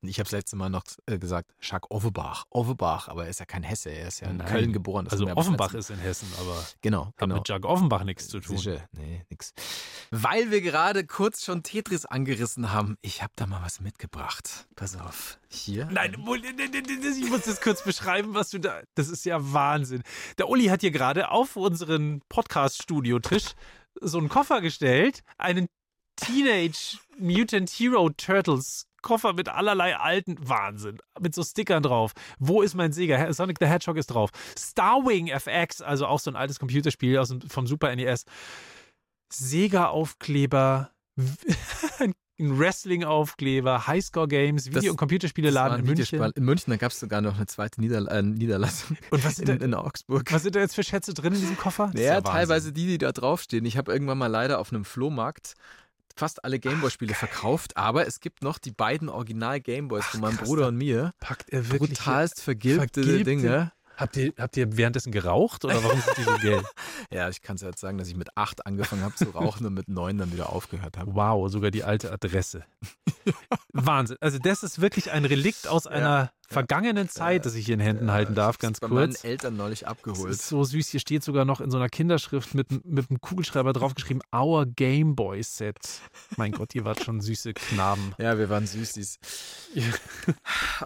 Ich 0.09 0.19
habe 0.19 0.25
das 0.25 0.33
letzte 0.33 0.57
Mal 0.57 0.69
noch 0.69 0.85
äh, 1.07 1.19
gesagt, 1.19 1.55
Jacques 1.61 1.91
Offenbach. 1.91 2.45
Offenbach, 2.51 3.09
aber 3.09 3.25
er 3.25 3.31
ist 3.31 3.41
ja 3.41 3.47
kein 3.47 3.63
Hesse, 3.63 3.91
er 3.91 4.09
ist 4.09 4.21
ja 4.21 4.29
in 4.29 4.39
Nein. 4.39 4.47
Köln 4.47 4.73
geboren. 4.73 5.09
also 5.09 5.27
Offenbach 5.29 5.75
ist 5.75 5.91
in 5.91 5.99
Hessen, 5.99 6.29
aber 6.39 6.65
genau, 6.83 7.07
hat 7.07 7.17
genau. 7.17 7.37
mit 7.37 7.49
Jacques 7.49 7.69
Offenbach 7.69 8.05
nichts 8.05 8.29
zu 8.29 8.41
tun. 8.41 8.57
Sicher, 8.57 8.87
nee, 8.93 9.25
nix. 9.31 9.53
Weil 10.11 10.51
wir 10.51 10.61
gerade 10.61 11.07
kurz 11.07 11.45
schon 11.45 11.63
Tetris 11.63 12.05
angerissen 12.05 12.73
haben, 12.73 12.97
ich 13.01 13.23
habe 13.23 13.33
da 13.37 13.47
mal 13.47 13.63
was 13.63 13.81
mitgebracht. 13.81 14.67
Pass 14.77 14.97
auf, 14.97 15.39
hier. 15.49 15.87
Nein, 15.91 16.13
ich 16.13 17.31
muss 17.31 17.43
das 17.43 17.61
kurz 17.61 17.83
beschreiben, 17.83 18.35
was 18.35 18.51
du 18.51 18.59
da. 18.59 18.83
Das 18.95 19.09
ist 19.09 19.25
ja 19.25 19.39
Wahnsinn. 19.53 20.03
Der 20.39 20.49
Uli 20.49 20.67
hat 20.67 20.83
hier 20.83 20.91
gerade 20.91 21.31
auf 21.31 21.57
unseren 21.57 22.21
Podcast-Studio-Tisch 22.29 23.55
so 24.01 24.19
einen 24.19 24.29
Koffer 24.29 24.61
gestellt, 24.61 25.23
einen 25.39 25.69
Teenage 26.17 26.99
Mutant 27.19 27.71
Hero 27.71 28.11
Turtles 28.11 28.87
Koffer 29.05 29.35
mit 29.35 29.49
allerlei 29.49 29.97
alten 29.97 30.37
Wahnsinn, 30.49 30.99
mit 31.21 31.35
so 31.35 31.45
Stickern 31.45 31.83
drauf. 31.83 32.13
Wo 32.39 32.63
ist 32.63 32.75
mein 32.75 32.93
Sega? 32.93 33.33
Sonic 33.33 33.59
the 33.61 33.67
Hedgehog 33.67 33.97
ist 33.97 34.07
drauf. 34.09 34.31
Starwing 34.59 35.29
FX, 35.29 35.81
also 35.81 36.07
auch 36.07 36.19
so 36.19 36.31
ein 36.31 36.37
altes 36.37 36.59
Computerspiel 36.59 37.19
aus 37.19 37.29
dem, 37.29 37.41
vom 37.43 37.67
Super 37.67 37.95
NES. 37.95 38.25
Sega-Aufkleber, 39.33 40.91
ein 41.99 42.15
Wrestling-Aufkleber, 42.39 43.87
Highscore-Games, 43.87 44.75
Video- 44.75 44.93
und 44.93 44.97
Computerspieleladen 44.97 45.81
in 45.81 45.87
München. 45.87 46.33
In 46.35 46.45
München, 46.45 46.71
da 46.71 46.77
gab 46.77 46.91
es 46.91 46.99
sogar 46.99 47.21
noch 47.21 47.37
eine 47.37 47.47
zweite 47.47 47.81
Niederl 47.81 48.09
äh, 48.09 48.23
Niederlassung 48.23 48.97
Und 49.11 49.25
was 49.25 49.37
sind, 49.37 49.49
in, 49.49 49.59
da, 49.59 49.65
in 49.65 49.75
Augsburg. 49.75 50.33
was 50.33 50.43
sind 50.43 50.57
da 50.57 50.61
jetzt 50.61 50.75
für 50.75 50.83
Schätze 50.83 51.15
drin 51.15 51.35
in 51.35 51.41
diesem 51.41 51.57
Koffer? 51.57 51.91
Ist 51.95 52.01
Ja, 52.03 52.21
teilweise 52.21 52.73
die, 52.73 52.87
die 52.87 52.99
da 52.99 53.13
draufstehen. 53.13 53.65
Ich 53.65 53.77
habe 53.77 53.93
irgendwann 53.93 54.19
mal 54.19 54.27
leider 54.27 54.59
auf 54.59 54.73
einem 54.73 54.85
Flohmarkt 54.85 55.55
fast 56.17 56.45
alle 56.45 56.59
Gameboy-Spiele 56.59 57.15
verkauft, 57.15 57.77
aber 57.77 58.07
es 58.07 58.21
gibt 58.21 58.43
noch 58.43 58.59
die 58.59 58.73
beiden 58.73 59.09
Original-Gameboys 59.09 60.05
von 60.07 60.21
meinem 60.21 60.37
krass, 60.37 60.49
Bruder 60.49 60.69
und 60.69 60.77
mir. 60.77 61.13
Packt 61.21 61.51
er 61.51 61.71
wirklich 61.71 61.99
Brutalst 61.99 62.41
vergilbte, 62.43 63.03
vergilbte- 63.03 63.25
Dinge. 63.25 63.73
Habt 63.97 64.17
ihr, 64.17 64.33
habt 64.41 64.57
ihr 64.57 64.77
währenddessen 64.77 65.13
geraucht 65.13 65.65
oder 65.65 65.81
warum 65.85 66.01
sind 66.01 66.17
die 66.19 66.23
so 66.25 66.37
gelb? 66.39 66.67
Ja, 67.13 67.29
ich 67.29 67.43
kann 67.43 67.55
es 67.55 67.63
jetzt 67.63 67.81
sagen, 67.81 67.97
dass 67.97 68.09
ich 68.09 68.17
mit 68.17 68.37
acht 68.37 68.67
angefangen 68.67 69.03
habe 69.03 69.15
zu 69.15 69.27
rauchen 69.31 69.67
und 69.67 69.75
mit 69.75 69.89
neun 69.89 70.19
dann 70.19 70.33
wieder 70.33 70.51
aufgehört 70.51 70.99
habe. 70.99 71.15
Wow, 71.15 71.49
sogar 71.49 71.71
die 71.71 71.85
alte 71.85 72.11
Adresse. 72.11 72.65
Wahnsinn. 73.73 74.17
Also 74.21 74.39
das 74.39 74.65
ist 74.65 74.81
wirklich 74.81 75.13
ein 75.13 75.25
Relikt 75.25 75.69
aus 75.69 75.87
einer 75.87 76.33
vergangenen 76.49 77.09
Zeit, 77.09 77.47
das 77.47 77.55
ich 77.55 77.67
hier 77.67 77.75
in 77.75 77.81
Händen 77.81 78.11
halten 78.13 78.35
darf, 78.35 78.59
ganz 78.59 78.77
hab's 78.77 78.89
bei 78.89 78.95
meinen 78.95 79.11
kurz. 79.13 79.25
Eltern 79.25 79.57
neulich 79.57 79.81
Das 79.81 79.89
abgeholt. 79.89 80.31
ist 80.31 80.49
so 80.49 80.65
süß. 80.65 80.89
Hier 80.89 81.01
steht 81.01 81.25
sogar 81.25 81.45
noch 81.45 81.61
in 81.61 81.71
so 81.71 81.77
einer 81.79 81.89
Kinderschrift 81.89 82.55
mit, 82.55 82.71
mit 82.85 83.11
einem 83.11 83.21
Kugelschreiber 83.21 83.73
draufgeschrieben, 83.73 84.23
Our 84.35 84.67
Game 84.67 85.17
Boy 85.17 85.43
Set. 85.43 85.77
Mein 86.37 86.53
Gott, 86.53 86.75
ihr 86.75 86.85
wart 86.85 87.03
schon 87.03 87.21
süße 87.21 87.55
Knaben. 87.55 88.15
Ja, 88.19 88.39
wir 88.39 88.49
waren 88.51 88.67
Süßis. 88.67 89.19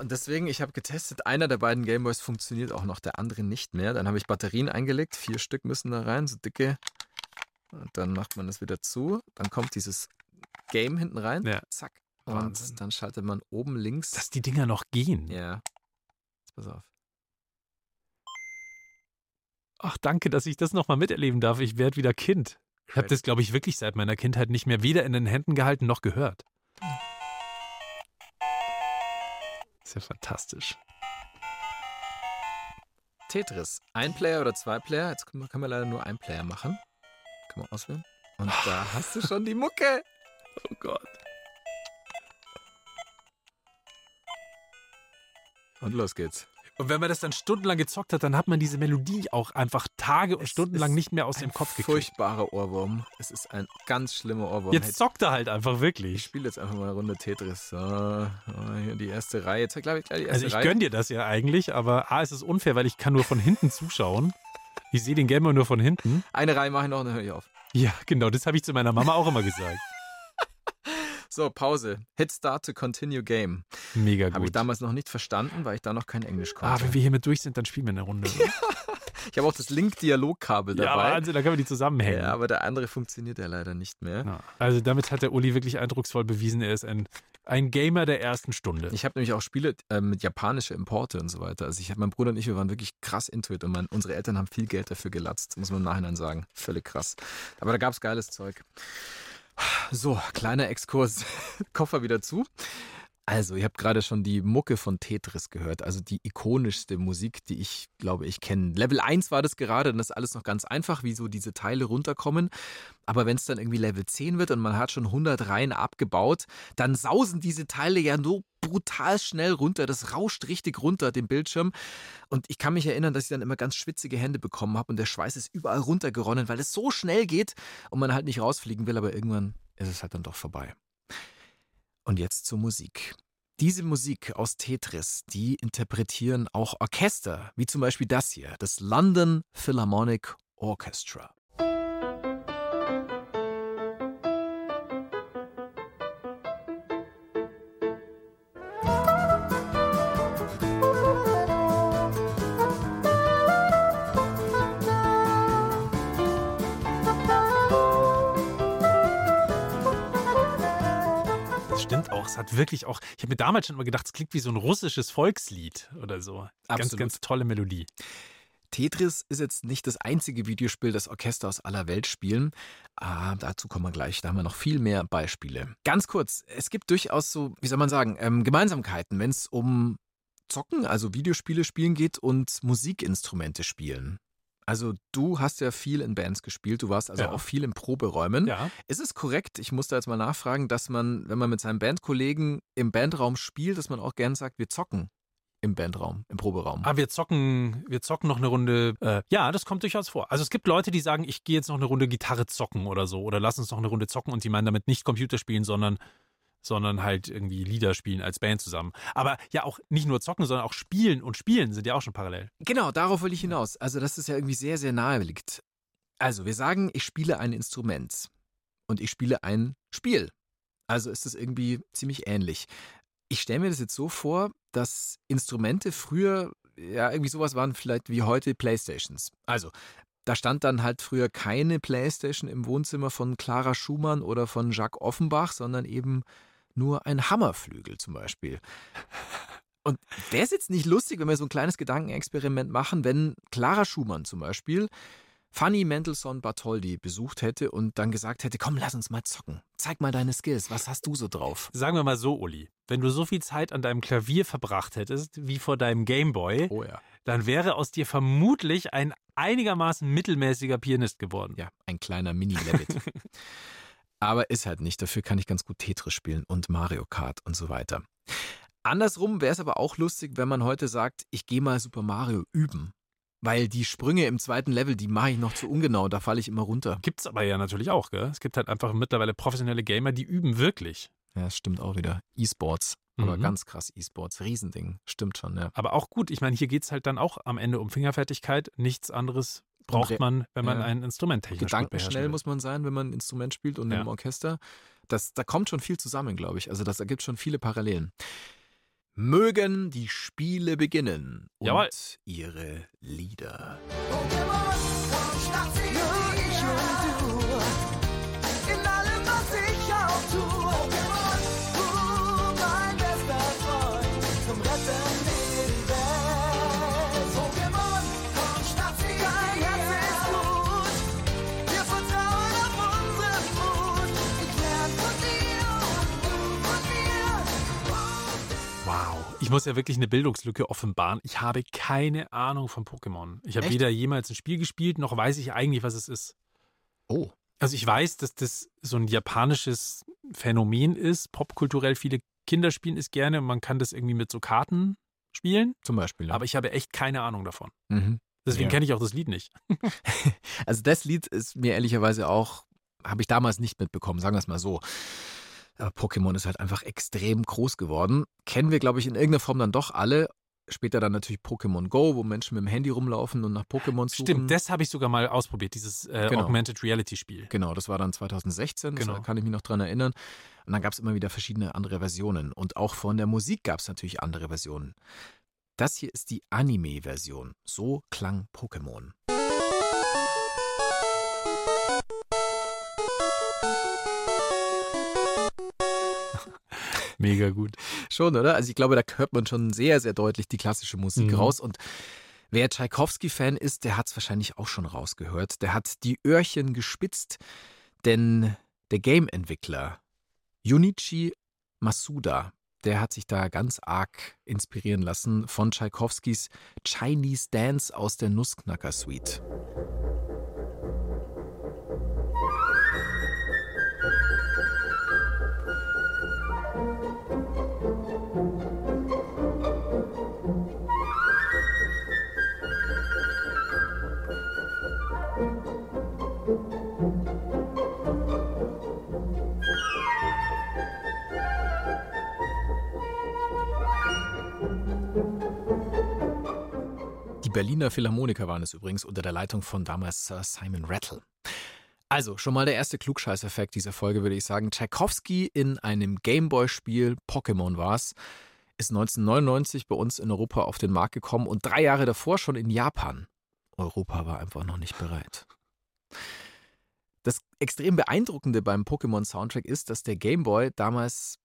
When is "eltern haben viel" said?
94.16-94.66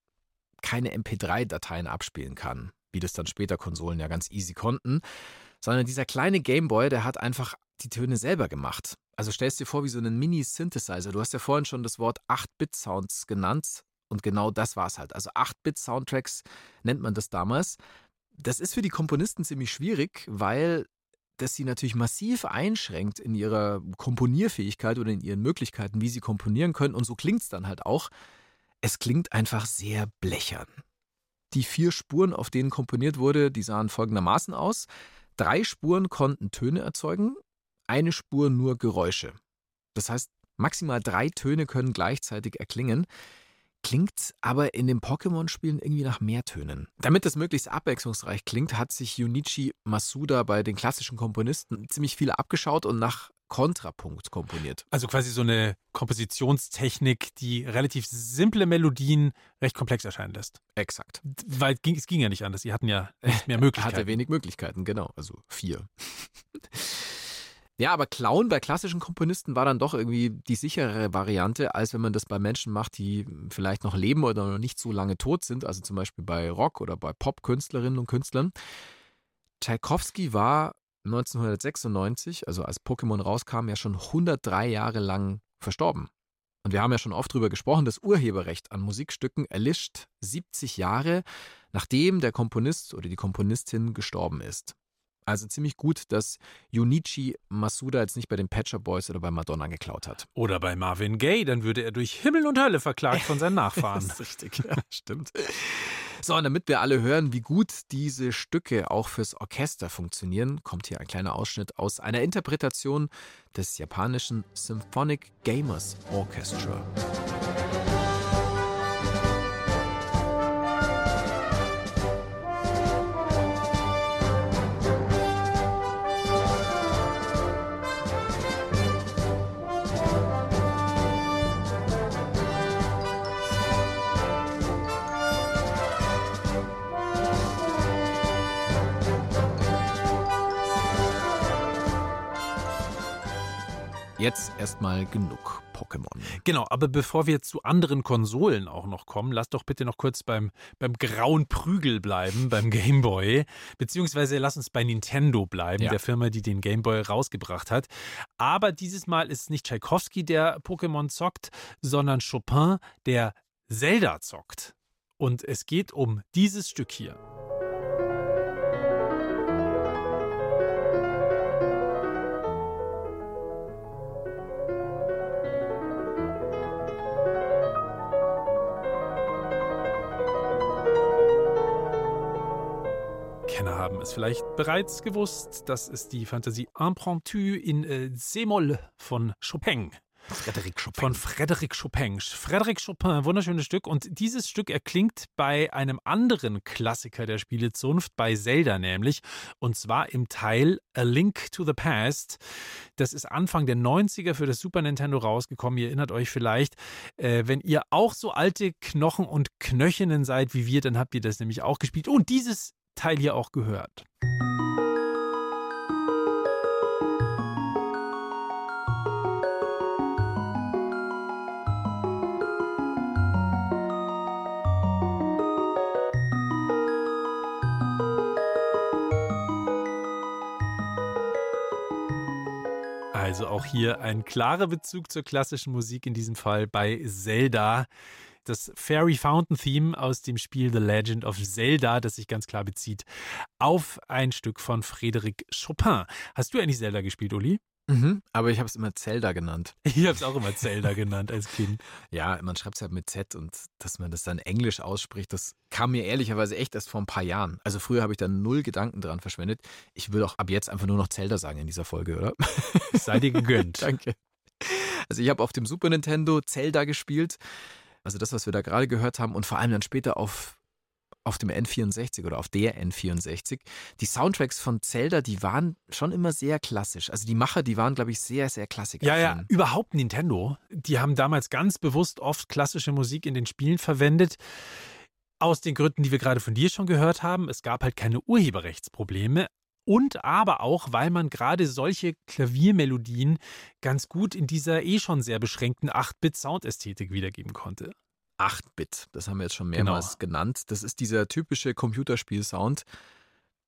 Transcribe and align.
keine 0.62 0.94
MP3-Dateien 0.96 1.88
abspielen 1.88 2.36
kann, 2.36 2.72
wie 2.92 3.00
das 3.00 3.14
dann 3.14 3.26
später 3.26 3.58
Konsolen 3.58 4.00
ja 4.00 4.08
ganz 4.08 4.30
easy 4.30 4.54
konnten, 4.54 5.02
sondern 5.64 5.86
dieser 5.86 6.04
kleine 6.04 6.42
Gameboy, 6.42 6.90
der 6.90 7.06
hat 7.06 7.18
einfach 7.18 7.54
die 7.80 7.90
Töne 7.90 8.18
selber 8.18 8.50
gemacht. 8.50 8.96
Also 9.16 9.32
stellst 9.32 9.62
dir 9.62 9.66
vor 9.66 9.86
wie 9.86 9.90
so 9.90 9.98
einen 9.98 10.20
Mini-Synthesizer. 10.20 11.14
Du 11.14 11.22
hast 11.22 11.32
ja 11.32 11.40
vorhin 11.40 11.64
schon 11.64 11.84
das 11.84 12.00
Wort 12.00 12.20
8-Bit-Sounds 12.28 13.28
genannt 13.28 13.86
und 14.10 14.24
genau 14.24 14.52
das 14.52 14.76
war 14.76 14.88
es 14.88 14.98
halt. 14.98 15.16
Also 15.16 15.30
8-Bit-Soundtracks 15.30 16.42
nennt 16.84 17.00
man 17.00 17.14
das 17.14 17.30
damals. 17.30 17.78
Das 18.36 18.60
ist 18.60 18.74
für 18.74 18.82
die 18.82 18.90
Komponisten 18.90 19.46
ziemlich 19.46 19.72
schwierig, 19.72 20.26
weil 20.28 20.86
das 21.38 21.56
sie 21.56 21.64
natürlich 21.64 21.96
massiv 21.96 22.44
einschränkt 22.44 23.20
in 23.20 23.34
ihrer 23.34 23.82
Komponierfähigkeit 23.96 25.00
oder 25.00 25.12
in 25.12 25.22
ihren 25.22 25.42
Möglichkeiten, 25.42 26.02
wie 26.02 26.10
sie 26.10 26.20
komponieren 26.20 26.74
können. 26.74 26.94
Und 26.94 27.06
so 27.06 27.16
klingt 27.16 27.42
es 27.42 27.48
dann 27.48 27.68
halt 27.68 27.86
auch. 27.86 28.10
Es 28.82 29.00
klingt 29.00 29.32
einfach 29.32 29.66
sehr 29.66 30.08
blechern. 30.20 30.68
Die 31.54 31.64
vier 31.64 31.94
Spuren, 31.94 32.34
auf 32.34 32.50
denen 32.50 32.70
komponiert 32.70 33.18
wurde, 33.18 33.50
die 33.50 33.64
sahen 33.64 33.88
folgendermaßen 33.88 34.54
aus. 34.54 34.88
Drei 35.38 35.64
Spuren 35.64 36.10
konnten 36.10 36.52
Töne 36.52 36.82
erzeugen, 36.82 37.36
eine 37.88 38.12
Spur 38.12 38.50
nur 38.50 38.78
Geräusche. 38.78 39.34
Das 39.94 40.10
heißt, 40.10 40.30
maximal 40.58 41.00
drei 41.00 41.30
Töne 41.30 41.66
können 41.66 41.94
gleichzeitig 41.94 42.60
erklingen. 42.60 43.06
Klingt 43.84 44.34
aber 44.40 44.74
in 44.74 44.88
den 44.88 45.02
Pokémon-Spielen 45.02 45.80
irgendwie 45.80 46.04
nach 46.04 46.22
mehr 46.22 46.44
Tönen. 46.44 46.88
Damit 47.00 47.26
das 47.26 47.36
möglichst 47.36 47.68
abwechslungsreich 47.68 48.46
klingt, 48.46 48.78
hat 48.78 48.94
sich 48.94 49.18
Junichi 49.18 49.74
Masuda 49.84 50.44
bei 50.44 50.64
den 50.64 50.76
klassischen 50.76 51.18
Komponisten 51.18 51.90
ziemlich 51.90 52.16
viel 52.16 52.32
abgeschaut 52.32 52.86
und 52.86 52.98
nach 52.98 53.30
Kontrapunkt 53.48 54.32
komponiert. 54.32 54.86
Also 54.90 55.08
quasi 55.08 55.30
so 55.30 55.42
eine 55.42 55.76
Kompositionstechnik, 55.92 57.36
die 57.36 57.64
relativ 57.66 58.06
simple 58.06 58.66
Melodien 58.66 59.32
recht 59.62 59.76
komplex 59.76 60.06
erscheinen 60.06 60.34
lässt. 60.34 60.60
Exakt. 60.76 61.22
Weil 61.46 61.76
ging, 61.76 61.96
es 61.96 62.08
ging 62.08 62.22
ja 62.22 62.30
nicht 62.30 62.44
anders. 62.44 62.64
Sie 62.64 62.74
hatten 62.74 62.88
ja 62.88 63.12
nicht 63.22 63.48
mehr 63.48 63.58
Möglichkeiten. 63.60 63.96
Hatte 63.96 64.08
wenig 64.08 64.30
Möglichkeiten, 64.30 64.86
genau. 64.86 65.12
Also 65.16 65.42
vier. 65.48 65.88
Ja, 67.80 67.92
aber 67.92 68.06
Clown 68.06 68.50
bei 68.50 68.60
klassischen 68.60 69.00
Komponisten 69.00 69.56
war 69.56 69.66
dann 69.66 69.80
doch 69.80 69.96
irgendwie 69.96 70.30
die 70.30 70.56
sicherere 70.56 71.12
Variante, 71.14 71.74
als 71.74 71.92
wenn 71.94 72.02
man 72.02 72.14
das 72.14 72.26
bei 72.26 72.38
Menschen 72.38 72.72
macht, 72.72 73.00
die 73.00 73.26
vielleicht 73.50 73.84
noch 73.84 73.96
leben 73.96 74.24
oder 74.24 74.48
noch 74.48 74.60
nicht 74.60 74.80
so 74.80 74.92
lange 74.92 75.18
tot 75.18 75.44
sind, 75.44 75.66
also 75.66 75.82
zum 75.82 75.96
Beispiel 75.96 76.24
bei 76.24 76.52
Rock- 76.52 76.82
oder 76.82 76.96
bei 76.96 77.14
Pop-Künstlerinnen 77.14 77.98
und 77.98 78.06
Künstlern. 78.06 78.52
Tchaikovsky 79.60 80.34
war 80.34 80.76
1996, 81.06 82.48
also 82.48 82.64
als 82.64 82.82
Pokémon 82.82 83.22
rauskam, 83.22 83.70
ja 83.70 83.76
schon 83.76 83.96
103 83.96 84.68
Jahre 84.68 85.00
lang 85.00 85.42
verstorben. 85.62 86.08
Und 86.66 86.72
wir 86.72 86.82
haben 86.82 86.92
ja 86.92 86.98
schon 86.98 87.12
oft 87.12 87.34
darüber 87.34 87.50
gesprochen, 87.50 87.84
das 87.86 88.00
Urheberrecht 88.02 88.72
an 88.72 88.80
Musikstücken 88.80 89.46
erlischt 89.46 90.06
70 90.22 90.78
Jahre, 90.78 91.24
nachdem 91.74 92.22
der 92.22 92.32
Komponist 92.32 92.94
oder 92.94 93.10
die 93.10 93.18
Komponistin 93.18 93.94
gestorben 93.94 94.40
ist. 94.40 94.74
Also 95.26 95.48
ziemlich 95.48 95.78
gut, 95.78 96.12
dass 96.12 96.38
Junichi 96.72 97.36
Masuda 97.50 98.02
jetzt 98.02 98.16
nicht 98.16 98.28
bei 98.28 98.36
den 98.36 98.50
Patcher 98.50 98.80
Boys 98.80 99.10
oder 99.10 99.20
bei 99.20 99.32
Madonna 99.32 99.68
geklaut 99.68 100.08
hat. 100.08 100.26
Oder 100.34 100.60
bei 100.60 100.76
Marvin 100.76 101.18
Gaye, 101.18 101.46
dann 101.46 101.64
würde 101.64 101.84
er 101.84 101.92
durch 101.92 102.14
Himmel 102.14 102.46
und 102.46 102.60
Hölle 102.60 102.80
verklagt 102.80 103.22
von 103.22 103.40
seinen 103.40 103.54
Nachfahren. 103.56 104.06
Das 104.06 104.20
ist 104.20 104.44
richtig, 104.44 104.66
ja, 104.66 104.76
stimmt. 104.90 105.32
So, 106.22 106.36
und 106.36 106.44
damit 106.44 106.68
wir 106.68 106.82
alle 106.82 107.02
hören, 107.02 107.34
wie 107.34 107.42
gut 107.42 107.72
diese 107.92 108.32
Stücke 108.32 108.92
auch 108.92 109.08
fürs 109.08 109.36
Orchester 109.36 109.90
funktionieren, 109.90 110.64
kommt 110.64 110.88
hier 110.88 111.00
ein 111.00 111.08
kleiner 111.08 111.36
Ausschnitt 111.36 111.78
aus 111.78 112.00
einer 112.00 112.22
Interpretation 112.22 113.10
des 113.56 113.78
japanischen 113.78 114.44
Symphonic 114.54 115.32
Gamers 115.44 115.98
Orchestra. 116.12 116.82
Jetzt 144.24 144.54
erstmal 144.58 145.06
genug 145.06 145.62
Pokémon. 145.74 146.08
Genau, 146.46 146.66
aber 146.70 146.88
bevor 146.88 147.28
wir 147.28 147.42
zu 147.42 147.62
anderen 147.64 148.04
Konsolen 148.04 148.70
auch 148.70 148.88
noch 148.88 149.06
kommen, 149.06 149.34
lass 149.34 149.50
doch 149.50 149.64
bitte 149.64 149.84
noch 149.84 149.98
kurz 149.98 150.24
beim, 150.24 150.50
beim 150.80 150.94
grauen 150.94 151.48
Prügel 151.50 152.00
bleiben, 152.00 152.48
beim 152.48 152.70
Gameboy. 152.70 153.44
Beziehungsweise 153.78 154.38
lass 154.38 154.56
uns 154.56 154.70
bei 154.70 154.86
Nintendo 154.86 155.46
bleiben, 155.46 155.84
Ja. 155.84 155.90
der 155.90 156.00
Firma, 156.00 156.30
die 156.30 156.42
den 156.42 156.62
Gameboy 156.62 157.02
rausgebracht 157.02 157.70
hat. 157.70 157.88
Aber 158.38 158.72
dieses 158.72 159.08
Mal 159.08 159.30
ist 159.30 159.42
es 159.42 159.50
nicht 159.50 159.66
Tchaikovsky, 159.66 160.24
der 160.24 160.58
Pokémon 160.62 161.10
zockt, 161.10 161.50
sondern 161.82 162.22
Chopin, 162.22 162.78
der 163.06 163.34
Zelda 163.70 164.22
zockt. 164.22 164.74
Und 165.18 165.44
es 165.44 165.66
geht 165.66 165.92
um 165.92 166.22
dieses 166.34 166.70
Stück 166.70 166.94
hier. 166.94 167.18
Haben 183.84 184.00
es 184.00 184.14
vielleicht 184.14 184.56
bereits 184.56 185.02
gewusst. 185.02 185.64
Das 185.66 185.90
ist 185.90 186.14
die 186.14 186.26
Fantasie 186.26 186.70
Impromptu 186.80 187.38
in 187.38 187.84
äh, 187.84 188.14
C-Moll 188.14 188.80
von 188.96 189.34
Chopin. 189.46 189.92
Frederik 190.30 190.82
Chopin. 190.82 191.02
Von 191.02 191.16
Frédéric 191.16 191.78
Chopin. 191.78 192.18
Frédéric 192.20 192.86
Chopin, 192.86 193.26
wunderschönes 193.26 193.66
Stück. 193.66 193.86
Und 193.86 194.08
dieses 194.10 194.48
Stück 194.48 194.70
erklingt 194.70 195.26
bei 195.36 195.74
einem 195.74 196.00
anderen 196.06 196.64
Klassiker 196.64 197.26
der 197.26 197.40
Spielezunft, 197.40 198.14
bei 198.16 198.36
Zelda 198.36 198.80
nämlich. 198.80 199.20
Und 199.60 199.76
zwar 199.76 200.14
im 200.14 200.30
Teil 200.30 200.80
A 200.94 201.02
Link 201.02 201.52
to 201.52 201.66
the 201.66 201.74
Past. 201.74 202.38
Das 202.96 203.12
ist 203.12 203.26
Anfang 203.26 203.66
der 203.66 203.76
90er 203.76 204.34
für 204.34 204.46
das 204.46 204.60
Super 204.60 204.82
Nintendo 204.82 205.18
rausgekommen. 205.18 205.78
Ihr 205.78 205.88
erinnert 205.88 206.14
euch 206.14 206.30
vielleicht, 206.30 206.76
äh, 207.18 207.44
wenn 207.48 207.60
ihr 207.60 207.82
auch 207.90 208.14
so 208.14 208.32
alte 208.32 208.72
Knochen 208.80 209.26
und 209.26 209.50
Knöchinnen 209.60 210.24
seid 210.24 210.54
wie 210.54 210.68
wir, 210.68 210.80
dann 210.80 210.98
habt 210.98 211.14
ihr 211.16 211.22
das 211.22 211.42
nämlich 211.42 211.64
auch 211.64 211.80
gespielt. 211.80 212.08
Und 212.08 212.30
dieses 212.30 212.76
Teil 212.96 213.18
hier 213.18 213.36
auch 213.36 213.52
gehört. 213.52 214.06
Also 233.34 233.48
auch 233.48 233.66
hier 233.66 234.00
ein 234.02 234.26
klarer 234.26 234.68
Bezug 234.68 235.12
zur 235.12 235.24
klassischen 235.24 235.74
Musik, 235.74 236.06
in 236.06 236.14
diesem 236.14 236.36
Fall 236.36 236.68
bei 236.68 237.02
Zelda. 237.04 237.88
Das 238.46 238.72
Fairy 238.76 239.16
Fountain 239.16 239.58
Theme 239.58 239.98
aus 239.98 240.22
dem 240.22 240.38
Spiel 240.38 240.72
The 240.72 240.80
Legend 240.80 241.26
of 241.26 241.42
Zelda, 241.42 242.00
das 242.00 242.16
sich 242.16 242.28
ganz 242.28 242.48
klar 242.48 242.64
bezieht 242.64 243.04
auf 243.60 244.00
ein 244.08 244.32
Stück 244.32 244.60
von 244.60 244.84
Frédéric 244.84 245.44
Chopin. 245.54 246.04
Hast 246.36 246.54
du 246.54 246.60
eigentlich 246.60 246.78
Zelda 246.78 247.02
gespielt, 247.02 247.34
Uli? 247.34 247.60
Mhm, 247.88 248.22
aber 248.32 248.50
ich 248.50 248.60
habe 248.60 248.68
es 248.68 248.76
immer 248.76 248.96
Zelda 248.96 249.34
genannt. 249.34 249.76
Ich 249.84 250.06
habe 250.06 250.16
es 250.16 250.24
auch 250.24 250.36
immer 250.36 250.56
Zelda 250.56 250.94
genannt 250.94 251.32
als 251.32 251.48
Kind. 251.50 251.82
Ja, 252.12 252.40
man 252.42 252.56
schreibt 252.56 252.76
es 252.76 252.82
halt 252.82 252.92
mit 252.92 253.10
Z 253.10 253.36
und 253.36 253.58
dass 253.80 254.00
man 254.00 254.10
das 254.10 254.24
dann 254.24 254.40
Englisch 254.40 254.80
ausspricht, 254.80 255.34
das 255.34 255.54
kam 255.70 255.92
mir 255.92 256.06
ehrlicherweise 256.06 256.56
echt 256.56 256.76
erst 256.76 256.90
vor 256.90 257.02
ein 257.02 257.06
paar 257.06 257.24
Jahren. 257.24 257.60
Also 257.64 257.80
früher 257.80 258.02
habe 258.02 258.14
ich 258.14 258.18
da 258.18 258.28
null 258.28 258.64
Gedanken 258.64 259.02
dran 259.02 259.20
verschwendet. 259.20 259.60
Ich 259.94 260.14
würde 260.14 260.26
auch 260.26 260.38
ab 260.38 260.50
jetzt 260.50 260.70
einfach 260.70 260.88
nur 260.88 260.98
noch 260.98 261.10
Zelda 261.10 261.38
sagen 261.38 261.60
in 261.60 261.68
dieser 261.68 261.86
Folge, 261.86 262.18
oder? 262.18 262.34
Sei 262.94 263.20
dir 263.20 263.32
gegönnt. 263.32 263.82
Danke. 263.82 264.16
Also 265.10 265.22
ich 265.22 265.30
habe 265.30 265.44
auf 265.44 265.52
dem 265.52 265.66
Super 265.66 265.90
Nintendo 265.90 266.40
Zelda 266.42 266.86
gespielt. 266.86 267.36
Also 268.04 268.18
das, 268.18 268.34
was 268.34 268.46
wir 268.46 268.54
da 268.54 268.62
gerade 268.62 268.88
gehört 268.88 269.20
haben 269.20 269.36
und 269.36 269.46
vor 269.46 269.60
allem 269.60 269.72
dann 269.72 269.82
später 269.82 270.18
auf, 270.18 270.58
auf 271.24 271.38
dem 271.38 271.50
N64 271.50 272.26
oder 272.26 272.38
auf 272.38 272.50
der 272.50 272.82
N64. 272.82 273.60
Die 274.02 274.06
Soundtracks 274.06 274.60
von 274.60 274.82
Zelda, 274.82 275.22
die 275.22 275.42
waren 275.42 275.78
schon 275.90 276.12
immer 276.12 276.34
sehr 276.34 276.60
klassisch. 276.60 277.10
Also 277.10 277.26
die 277.26 277.36
Macher, 277.36 277.64
die 277.64 277.78
waren, 277.78 277.96
glaube 277.96 278.12
ich, 278.12 278.20
sehr, 278.20 278.50
sehr 278.50 278.68
klassisch. 278.68 279.02
Ja, 279.02 279.18
ja, 279.18 279.44
überhaupt 279.48 279.94
Nintendo. 279.94 280.58
Die 280.70 281.00
haben 281.00 281.16
damals 281.16 281.50
ganz 281.50 281.78
bewusst 281.78 282.20
oft 282.20 282.50
klassische 282.50 282.92
Musik 282.92 283.26
in 283.26 283.34
den 283.34 283.46
Spielen 283.46 283.78
verwendet. 283.78 284.36
Aus 285.40 285.62
den 285.62 285.76
Gründen, 285.76 286.04
die 286.04 286.12
wir 286.12 286.20
gerade 286.20 286.40
von 286.40 286.54
dir 286.54 286.70
schon 286.70 286.86
gehört 286.86 287.24
haben. 287.24 287.50
Es 287.50 287.62
gab 287.62 287.84
halt 287.84 287.96
keine 287.96 288.22
Urheberrechtsprobleme. 288.22 289.48
Und 289.86 290.24
aber 290.24 290.62
auch, 290.62 290.88
weil 290.92 291.10
man 291.10 291.30
gerade 291.30 291.68
solche 291.68 292.14
Klaviermelodien 292.28 293.38
ganz 293.82 294.08
gut 294.08 294.34
in 294.34 294.48
dieser 294.48 294.84
eh 294.84 295.00
schon 295.00 295.22
sehr 295.22 295.40
beschränkten 295.40 295.90
8-Bit-Soundästhetik 295.90 297.12
wiedergeben 297.12 297.54
konnte. 297.54 297.92
8-Bit, 298.40 299.08
das 299.12 299.28
haben 299.28 299.38
wir 299.38 299.44
jetzt 299.44 299.56
schon 299.56 299.70
mehrmals 299.70 300.18
genannt. 300.20 300.64
Das 300.68 300.84
ist 300.84 301.00
dieser 301.00 301.28
typische 301.28 301.74
Computerspiel-Sound, 301.74 302.84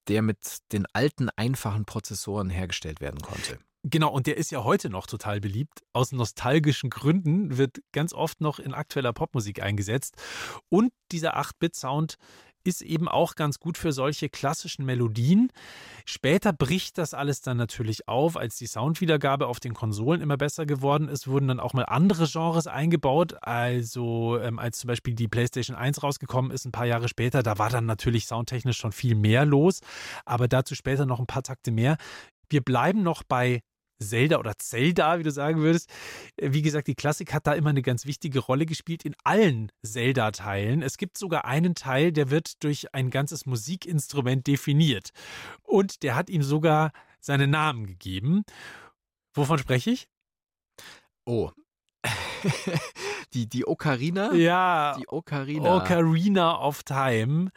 der 0.07 0.21
mit 0.21 0.37
den 0.71 0.85
alten, 0.93 1.29
einfachen 1.35 1.85
Prozessoren 1.85 2.49
hergestellt 2.49 3.01
werden 3.01 3.19
konnte. 3.21 3.59
Genau, 3.87 4.11
und 4.11 4.25
der 4.25 4.37
ist 4.37 4.51
ja 4.51 4.63
heute 4.63 4.89
noch 4.89 5.05
total 5.05 5.39
beliebt. 5.39 5.83
Aus 5.93 6.11
nostalgischen 6.11 6.89
Gründen 6.89 7.57
wird 7.57 7.81
ganz 7.91 8.13
oft 8.13 8.41
noch 8.41 8.57
in 8.57 8.73
aktueller 8.73 9.13
Popmusik 9.13 9.61
eingesetzt. 9.61 10.15
Und 10.69 10.91
dieser 11.11 11.37
8-Bit-Sound 11.37 12.15
ist 12.63 12.81
eben 12.81 13.07
auch 13.07 13.35
ganz 13.35 13.59
gut 13.59 13.77
für 13.77 13.91
solche 13.91 14.27
klassischen 14.27 14.85
Melodien. 14.85 15.51
Später 16.07 16.53
bricht 16.53 16.99
das 16.99 17.15
alles 17.15 17.41
dann 17.41 17.57
natürlich 17.57 18.07
auf, 18.07 18.37
als 18.37 18.57
die 18.57 18.67
Soundwiedergabe 18.67 19.47
auf 19.47 19.59
den 19.59 19.73
Konsolen 19.73 20.21
immer 20.21 20.37
besser 20.37 20.67
geworden 20.67 21.07
ist, 21.07 21.27
wurden 21.27 21.47
dann 21.47 21.59
auch 21.59 21.73
mal 21.73 21.85
andere 21.85 22.27
Genres 22.27 22.67
eingebaut. 22.67 23.35
Also 23.41 24.37
ähm, 24.39 24.59
als 24.59 24.77
zum 24.77 24.89
Beispiel 24.89 25.15
die 25.15 25.27
PlayStation 25.27 25.75
1 25.75 26.03
rausgekommen 26.03 26.51
ist, 26.51 26.65
ein 26.65 26.71
paar 26.71 26.85
Jahre 26.85 27.09
später, 27.09 27.41
da 27.41 27.57
war 27.57 27.71
dann 27.71 27.87
natürlich 27.87 28.27
soundtechnisch 28.27 28.77
schon 28.77 28.91
viel 28.91 29.15
mehr 29.15 29.45
los, 29.45 29.79
aber 30.25 30.47
dazu 30.47 30.75
später 30.75 31.07
noch 31.07 31.19
ein 31.19 31.25
paar 31.25 31.43
Takte 31.43 31.71
mehr. 31.71 31.97
Wir 32.49 32.61
bleiben 32.61 33.01
noch 33.01 33.23
bei 33.23 33.61
Zelda 33.99 34.37
oder 34.39 34.57
Zelda, 34.57 35.19
wie 35.19 35.23
du 35.23 35.31
sagen 35.31 35.61
würdest. 35.61 35.89
Äh, 36.37 36.49
Wie 36.51 36.61
gesagt, 36.61 36.87
die 36.87 36.95
Klassik 36.95 37.33
hat 37.33 37.47
da 37.47 37.53
immer 37.53 37.69
eine 37.69 37.81
ganz 37.81 38.05
wichtige 38.05 38.39
Rolle 38.39 38.65
gespielt 38.65 39.05
in 39.05 39.15
allen 39.23 39.71
Zelda-Teilen. 39.85 40.81
Es 40.81 40.97
gibt 40.97 41.17
sogar 41.17 41.45
einen 41.45 41.75
Teil, 41.75 42.11
der 42.11 42.29
wird 42.29 42.63
durch 42.63 42.93
ein 42.93 43.09
ganzes 43.09 43.45
Musikinstrument 43.45 44.47
definiert. 44.47 45.09
Und 45.63 46.03
der 46.03 46.15
hat 46.15 46.29
ihm 46.29 46.43
sogar 46.43 46.91
seinen 47.19 47.49
Namen 47.49 47.85
gegeben. 47.87 48.43
Wovon 49.33 49.57
spreche 49.57 49.91
ich? 49.91 50.07
Oh. 51.25 51.51
die, 53.33 53.47
die 53.49 53.65
Ocarina? 53.65 54.33
Ja, 54.33 54.95
Die 54.99 55.07
Ocarina. 55.07 55.77
Ocarina 55.77 56.61
of 56.61 56.83
Time. 56.83 57.49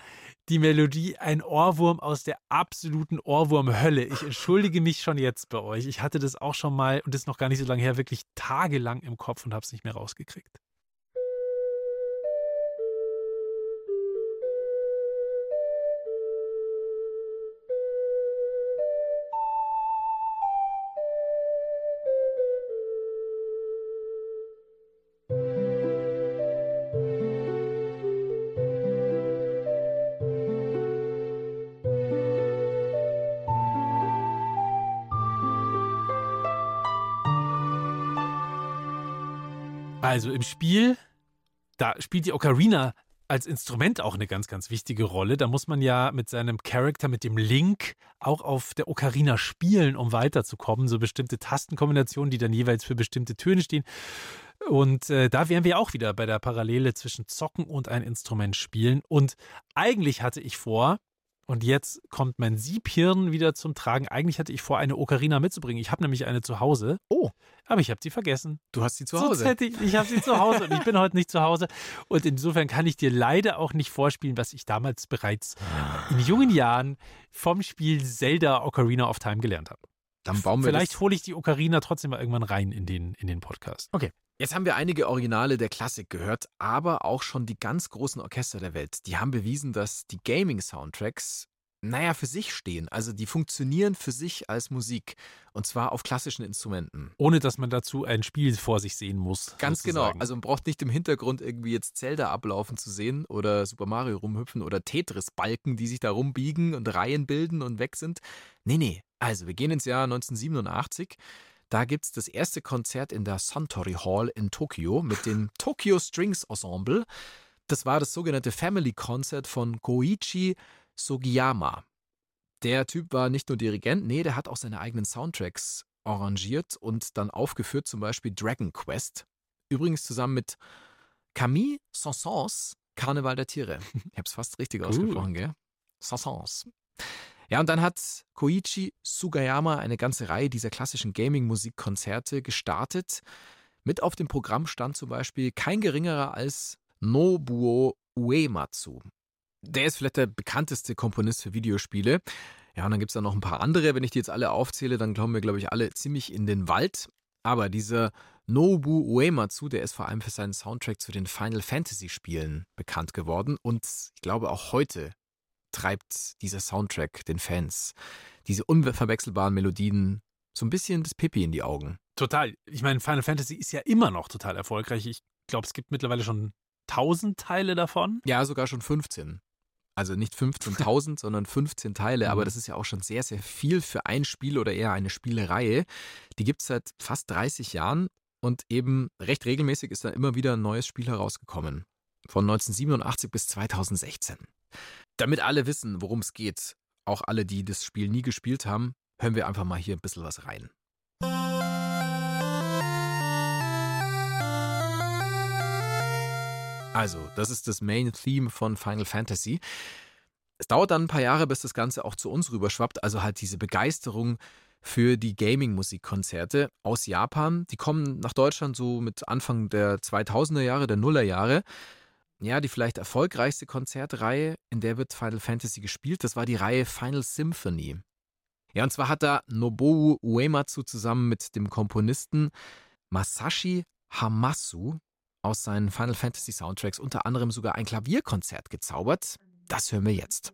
Die 0.49 0.59
Melodie, 0.59 1.19
ein 1.19 1.43
Ohrwurm 1.43 2.01
aus 2.01 2.23
der 2.23 2.39
absoluten 2.49 3.21
Ohrwurmhölle. 3.21 4.05
Ich 4.05 4.23
entschuldige 4.23 4.81
mich 4.81 5.03
schon 5.03 5.19
jetzt 5.19 5.51
bei 5.51 5.59
euch. 5.59 5.87
Ich 5.87 6.01
hatte 6.01 6.19
das 6.19 6.37
auch 6.37 6.55
schon 6.55 6.75
mal 6.75 7.03
und 7.05 7.13
das 7.13 7.23
ist 7.23 7.27
noch 7.27 7.37
gar 7.37 7.51
nicht 7.51 7.59
so 7.59 7.67
lange 7.67 7.83
her, 7.83 7.99
wirklich 7.99 8.23
tagelang 8.35 9.01
im 9.03 9.19
Kopf 9.19 9.45
und 9.45 9.53
habe 9.53 9.65
es 9.65 9.73
nicht 9.73 9.85
mehr 9.85 9.93
rausgekriegt. 9.93 10.59
Also 40.09 40.33
im 40.33 40.41
Spiel, 40.41 40.97
da 41.77 41.95
spielt 41.99 42.25
die 42.25 42.33
Ocarina 42.33 42.95
als 43.29 43.45
Instrument 43.45 44.01
auch 44.01 44.15
eine 44.15 44.27
ganz, 44.27 44.47
ganz 44.47 44.71
wichtige 44.71 45.05
Rolle. 45.05 45.37
Da 45.37 45.49
muss 45.49 45.69
man 45.69 45.83
ja 45.83 46.13
mit 46.15 46.31
seinem 46.31 46.57
Charakter, 46.57 47.09
mit 47.09 47.25
dem 47.25 47.37
Link, 47.37 47.93
auch 48.19 48.41
auf 48.41 48.73
der 48.73 48.89
Ocarina 48.89 49.37
spielen, 49.37 49.97
um 49.97 50.11
weiterzukommen. 50.11 50.89
So 50.89 50.99
bestimmte 50.99 51.39
Tastenkombinationen, 51.39 52.31
die 52.31 52.39
dann 52.39 52.55
jeweils 52.55 52.85
für 52.85 52.95
bestimmte 52.95 53.37
Töne 53.37 53.61
stehen. 53.61 53.85
Und 54.67 55.11
äh, 55.11 55.29
da 55.29 55.51
wären 55.51 55.65
wir 55.65 55.79
auch 55.79 55.93
wieder 55.93 56.15
bei 56.15 56.25
der 56.25 56.39
Parallele 56.39 56.95
zwischen 56.95 57.29
Zocken 57.29 57.67
und 57.67 57.91
ein 57.91 58.03
Instrument 58.03 58.57
spielen. 58.57 59.03
Und 59.09 59.35
eigentlich 59.75 60.23
hatte 60.23 60.41
ich 60.41 60.57
vor, 60.57 60.97
und 61.49 61.65
jetzt 61.65 62.03
kommt 62.11 62.39
mein 62.39 62.59
Siebhirn 62.59 63.33
wieder 63.33 63.55
zum 63.55 63.75
Tragen. 63.75 64.07
Eigentlich 64.07 64.39
hatte 64.39 64.53
ich 64.53 64.61
vor, 64.61 64.77
eine 64.77 64.97
Ocarina 64.97 65.41
mitzubringen. 65.41 65.81
Ich 65.81 65.91
habe 65.91 66.03
nämlich 66.03 66.27
eine 66.27 66.43
zu 66.43 66.61
Hause. 66.61 66.99
Oh. 67.09 67.31
Aber 67.65 67.81
ich 67.81 67.91
habe 67.91 68.01
sie 68.03 68.11
vergessen. 68.11 68.61
Du 68.71 68.83
hast 68.83 68.99
sie 68.99 69.07
zu 69.07 69.17
Sonst 69.17 69.31
Hause. 69.31 69.47
hätte 69.47 69.65
ich, 69.65 69.81
ich 69.81 69.97
habe 69.97 70.07
sie 70.07 70.21
zu 70.21 70.39
Hause 70.39 70.65
und 70.65 70.75
ich 70.75 70.85
bin 70.85 70.99
heute 70.99 71.17
nicht 71.17 71.31
zu 71.31 71.41
Hause. 71.41 71.67
Und 72.09 72.27
insofern 72.27 72.67
kann 72.67 72.87
ich 72.87 72.99
dir 72.99 73.11
leider 73.11 73.59
auch 73.59 73.73
nicht 73.73 73.89
vorspielen, 73.89 74.37
was 74.37 74.53
ich 74.53 74.67
damals 74.67 75.07
bereits 75.07 75.55
in 76.11 76.21
jungen 76.21 76.51
Jahren 76.51 76.99
vom 77.31 77.63
Spiel 77.63 78.05
Zelda 78.05 78.63
Ocarina 78.63 79.09
of 79.09 79.19
Time 79.19 79.39
gelernt 79.39 79.71
habe. 79.71 79.81
Dann 80.25 80.43
bauen 80.43 80.61
wir 80.61 80.69
Vielleicht 80.69 81.01
hole 81.01 81.15
ich 81.15 81.23
die 81.23 81.35
Ocarina 81.35 81.81
trotzdem 81.81 82.11
mal 82.11 82.21
irgendwann 82.21 82.43
rein 82.43 82.73
in 82.73 82.85
den, 82.85 83.15
in 83.15 83.27
den 83.27 83.41
Podcast. 83.41 83.89
Okay. 83.93 84.13
Jetzt 84.41 84.55
haben 84.55 84.65
wir 84.65 84.77
einige 84.77 85.09
Originale 85.09 85.57
der 85.57 85.69
Klassik 85.69 86.11
gehört, 86.11 86.49
aber 86.59 87.05
auch 87.05 87.23
schon 87.25 87.45
die 87.45 87.59
ganz 87.59 87.91
großen 87.91 88.23
Orchester 88.23 88.61
der 88.61 88.73
Welt. 88.73 89.05
Die 89.07 89.17
haben 89.17 89.33
bewiesen, 89.33 89.73
dass 89.73 90.07
die 90.07 90.21
Gaming-Soundtracks, 90.25 91.49
naja, 91.81 92.15
für 92.15 92.27
sich 92.27 92.55
stehen. 92.55 92.89
Also 92.89 93.13
die 93.13 93.27
funktionieren 93.27 93.97
für 93.97 94.13
sich 94.13 94.49
als 94.49 94.71
Musik. 94.71 95.17
Und 95.53 95.67
zwar 95.67 95.91
auf 95.91 96.05
klassischen 96.05 96.45
Instrumenten. 96.45 97.11
Ohne 97.19 97.41
dass 97.41 97.59
man 97.59 97.69
dazu 97.69 98.05
ein 98.05 98.23
Spiel 98.23 98.57
vor 98.57 98.79
sich 98.79 98.95
sehen 98.95 99.17
muss. 99.17 99.57
Ganz 99.59 99.83
genau. 99.83 100.13
Also 100.21 100.35
man 100.35 100.41
braucht 100.41 100.69
nicht 100.69 100.81
im 100.83 100.91
Hintergrund 100.91 101.41
irgendwie 101.41 101.73
jetzt 101.73 101.97
Zelda 101.97 102.31
ablaufen 102.31 102.77
zu 102.77 102.93
sehen 102.93 103.25
oder 103.25 103.67
Super 103.67 103.87
Mario 103.87 104.19
rumhüpfen 104.19 104.63
oder 104.63 104.85
Tetris-Balken, 104.85 105.77
die 105.77 105.89
sich 105.89 105.99
da 105.99 106.13
rumbiegen 106.13 106.75
und 106.75 106.87
Reihen 106.95 107.27
bilden 107.27 107.61
und 107.61 107.81
weg 107.81 107.97
sind. 107.97 108.21
Nee, 108.65 108.79
nee. 108.79 109.03
Also 109.19 109.49
wir 109.49 109.55
gehen 109.55 109.73
ins 109.73 109.85
Jahr 109.85 110.05
1987. 110.05 111.17
Da 111.69 111.85
gibt 111.85 112.07
es 112.07 112.13
das 112.13 112.29
erste 112.29 112.63
Konzert 112.63 113.13
in 113.13 113.25
der 113.25 113.39
Suntory 113.39 113.93
Hall 113.93 114.29
in 114.35 114.51
Tokio 114.51 115.03
mit 115.03 115.27
dem 115.27 115.51
Tokyo 115.59 115.99
Strings 115.99 116.45
Ensemble. 116.45 117.05
Das 117.67 117.85
war 117.85 118.01
das 118.01 118.15
sogenannte 118.15 118.53
Family 118.53 118.93
Concert 118.93 119.47
von 119.47 119.81
Koichi 119.83 120.57
Sugiyama. 120.97 121.85
Der 122.63 122.87
Typ 122.87 123.13
war 123.13 123.29
nicht 123.29 123.51
nur 123.51 123.59
Dirigent, 123.59 124.07
nee, 124.07 124.23
der 124.23 124.35
hat 124.35 124.49
auch 124.49 124.57
seine 124.57 124.81
eigenen 124.81 125.05
Soundtracks 125.05 125.85
arrangiert 126.05 126.77
und 126.77 127.17
dann 127.19 127.31
aufgeführt, 127.31 127.87
zum 127.87 128.01
Beispiel 128.01 128.33
Dragon 128.35 128.73
Quest. 128.73 129.27
Übrigens 129.69 130.03
zusammen 130.05 130.35
mit 130.35 130.57
Camille 131.35 131.79
Saint-Saëns, 131.93 132.73
Karneval 132.97 133.37
der 133.37 133.47
Tiere. 133.47 133.79
Ich 134.11 134.19
hab's 134.19 134.33
fast 134.33 134.59
richtig 134.59 134.83
ausgesprochen, 134.83 135.35
gell? 135.35 135.53
Saint-Saëns. 136.01 136.67
Ja, 137.49 137.61
und 137.61 137.69
dann 137.69 137.81
hat 137.81 138.25
Koichi 138.35 138.93
Sugiyama 139.03 139.77
eine 139.77 139.97
ganze 139.97 140.29
Reihe 140.29 140.51
dieser 140.51 140.71
klassischen 140.71 141.15
Gaming-Musikkonzerte 141.15 142.43
gestartet. 142.43 143.21
Mit 143.85 144.03
auf 144.03 144.15
dem 144.17 144.29
Programm 144.29 144.67
stand 144.67 144.97
zum 144.97 145.09
Beispiel 145.09 145.51
kein 145.51 145.81
geringerer 145.81 146.35
als 146.35 146.77
Nobuo 147.01 147.97
Uematsu. 148.15 149.01
Der 149.63 149.87
ist 149.87 149.97
vielleicht 149.97 150.19
der 150.19 150.27
bekannteste 150.27 150.95
Komponist 150.95 151.43
für 151.43 151.55
Videospiele. 151.55 152.21
Ja, 152.77 152.85
und 152.85 152.91
dann 152.91 153.01
gibt 153.01 153.11
es 153.11 153.15
da 153.15 153.23
noch 153.23 153.35
ein 153.35 153.41
paar 153.41 153.61
andere. 153.61 153.95
Wenn 153.95 154.05
ich 154.05 154.11
die 154.11 154.19
jetzt 154.19 154.31
alle 154.31 154.51
aufzähle, 154.51 154.99
dann 154.99 155.15
kommen 155.15 155.35
wir, 155.35 155.41
glaube 155.41 155.59
ich, 155.59 155.73
alle 155.73 155.91
ziemlich 155.95 156.33
in 156.33 156.47
den 156.47 156.69
Wald. 156.69 157.09
Aber 157.43 157.71
dieser 157.71 158.13
Nobu 158.47 159.01
Uematsu, 159.01 159.69
der 159.69 159.83
ist 159.83 159.95
vor 159.95 160.07
allem 160.09 160.21
für 160.21 160.31
seinen 160.31 160.53
Soundtrack 160.53 161.01
zu 161.01 161.13
den 161.13 161.27
Final 161.27 161.63
Fantasy 161.63 162.09
Spielen 162.09 162.67
bekannt 162.77 163.15
geworden. 163.15 163.57
Und 163.63 163.87
ich 163.87 164.21
glaube, 164.21 164.51
auch 164.51 164.73
heute 164.73 165.13
treibt 165.73 166.41
dieser 166.43 166.61
Soundtrack 166.61 167.25
den 167.25 167.39
Fans 167.39 167.93
diese 168.47 168.65
unverwechselbaren 168.65 169.53
Melodien 169.53 170.23
so 170.57 170.65
ein 170.67 170.71
bisschen 170.71 171.03
das 171.03 171.15
Pipi 171.15 171.45
in 171.45 171.53
die 171.53 171.63
Augen. 171.63 171.99
Total. 172.17 172.55
Ich 172.67 172.83
meine, 172.83 172.99
Final 173.01 173.23
Fantasy 173.23 173.55
ist 173.55 173.71
ja 173.73 173.81
immer 173.81 174.11
noch 174.11 174.29
total 174.29 174.57
erfolgreich. 174.57 175.07
Ich 175.07 175.21
glaube, 175.49 175.67
es 175.67 175.73
gibt 175.73 175.91
mittlerweile 175.91 176.25
schon 176.25 176.53
tausend 176.89 177.39
Teile 177.39 177.75
davon. 177.75 178.21
Ja, 178.25 178.45
sogar 178.45 178.67
schon 178.67 178.81
15. 178.81 179.41
Also 179.95 180.15
nicht 180.15 180.35
15.000, 180.35 181.19
sondern 181.21 181.45
15 181.47 181.95
Teile. 181.95 182.31
Aber 182.31 182.41
Mhm. 182.41 182.45
das 182.47 182.57
ist 182.57 182.67
ja 182.67 182.75
auch 182.75 182.85
schon 182.85 183.01
sehr, 183.03 183.23
sehr 183.23 183.41
viel 183.43 183.81
für 183.83 184.07
ein 184.07 184.25
Spiel 184.25 184.59
oder 184.59 184.73
eher 184.73 184.93
eine 184.93 185.11
Spielereihe. 185.11 185.85
Die 186.39 186.45
gibt 186.45 186.63
es 186.63 186.69
seit 186.69 186.91
fast 187.01 187.31
30 187.31 187.75
Jahren 187.75 188.09
und 188.41 188.63
eben 188.71 189.11
recht 189.21 189.45
regelmäßig 189.45 189.91
ist 189.91 190.05
da 190.05 190.09
immer 190.09 190.35
wieder 190.35 190.55
ein 190.55 190.63
neues 190.63 190.87
Spiel 190.87 191.07
herausgekommen. 191.07 191.85
Von 192.29 192.45
1987 192.45 193.31
bis 193.31 193.47
2016. 193.49 194.37
Damit 195.19 195.41
alle 195.41 195.67
wissen, 195.67 196.01
worum 196.01 196.21
es 196.21 196.33
geht, 196.33 196.77
auch 197.05 197.23
alle, 197.27 197.45
die 197.45 197.65
das 197.65 197.85
Spiel 197.85 198.09
nie 198.09 198.23
gespielt 198.23 198.67
haben, 198.67 198.95
hören 199.21 199.35
wir 199.35 199.49
einfach 199.49 199.65
mal 199.65 199.77
hier 199.77 199.97
ein 199.97 200.01
bisschen 200.01 200.23
was 200.23 200.47
rein. 200.47 200.71
Also, 206.95 207.19
das 207.35 207.51
ist 207.51 207.67
das 207.67 207.81
Main 207.81 208.13
Theme 208.13 208.49
von 208.49 208.77
Final 208.77 209.05
Fantasy. 209.05 209.59
Es 210.57 210.69
dauert 210.69 210.93
dann 210.93 211.03
ein 211.03 211.09
paar 211.09 211.21
Jahre, 211.21 211.49
bis 211.49 211.61
das 211.63 211.75
Ganze 211.75 212.05
auch 212.05 212.15
zu 212.15 212.31
uns 212.31 212.53
rüberschwappt. 212.53 213.03
Also 213.03 213.21
halt 213.21 213.41
diese 213.41 213.59
Begeisterung 213.59 214.39
für 214.81 215.17
die 215.17 215.35
Gaming-Musikkonzerte 215.35 216.71
aus 216.85 217.07
Japan. 217.07 217.67
Die 217.73 217.77
kommen 217.77 218.21
nach 218.21 218.35
Deutschland 218.35 218.77
so 218.77 219.01
mit 219.01 219.27
Anfang 219.29 219.69
der 219.69 219.99
2000er 219.99 220.61
Jahre, 220.61 220.87
der 220.87 220.97
Nullerjahre. 220.97 221.65
Ja, 222.41 222.61
die 222.61 222.69
vielleicht 222.69 222.99
erfolgreichste 222.99 223.67
Konzertreihe, 223.67 224.55
in 224.71 224.81
der 224.81 224.97
wird 224.97 225.13
Final 225.13 225.41
Fantasy 225.41 225.81
gespielt, 225.81 226.23
das 226.23 226.37
war 226.37 226.47
die 226.47 226.55
Reihe 226.55 226.85
Final 226.85 227.23
Symphony. 227.23 227.99
Ja, 228.75 228.85
und 228.85 228.93
zwar 228.93 229.09
hat 229.09 229.23
da 229.23 229.41
Nobuo 229.49 230.19
Uematsu 230.23 230.83
zusammen 230.83 231.29
mit 231.29 231.57
dem 231.57 231.69
Komponisten 231.69 232.51
Masashi 233.11 233.85
Hamasu 234.11 234.99
aus 235.43 235.65
seinen 235.65 235.91
Final 235.91 236.15
Fantasy 236.15 236.53
Soundtracks 236.53 236.99
unter 236.99 237.27
anderem 237.27 237.51
sogar 237.51 237.75
ein 237.75 237.87
Klavierkonzert 237.87 238.71
gezaubert. 238.71 239.37
Das 239.67 239.91
hören 239.91 240.07
wir 240.07 240.15
jetzt. 240.15 240.53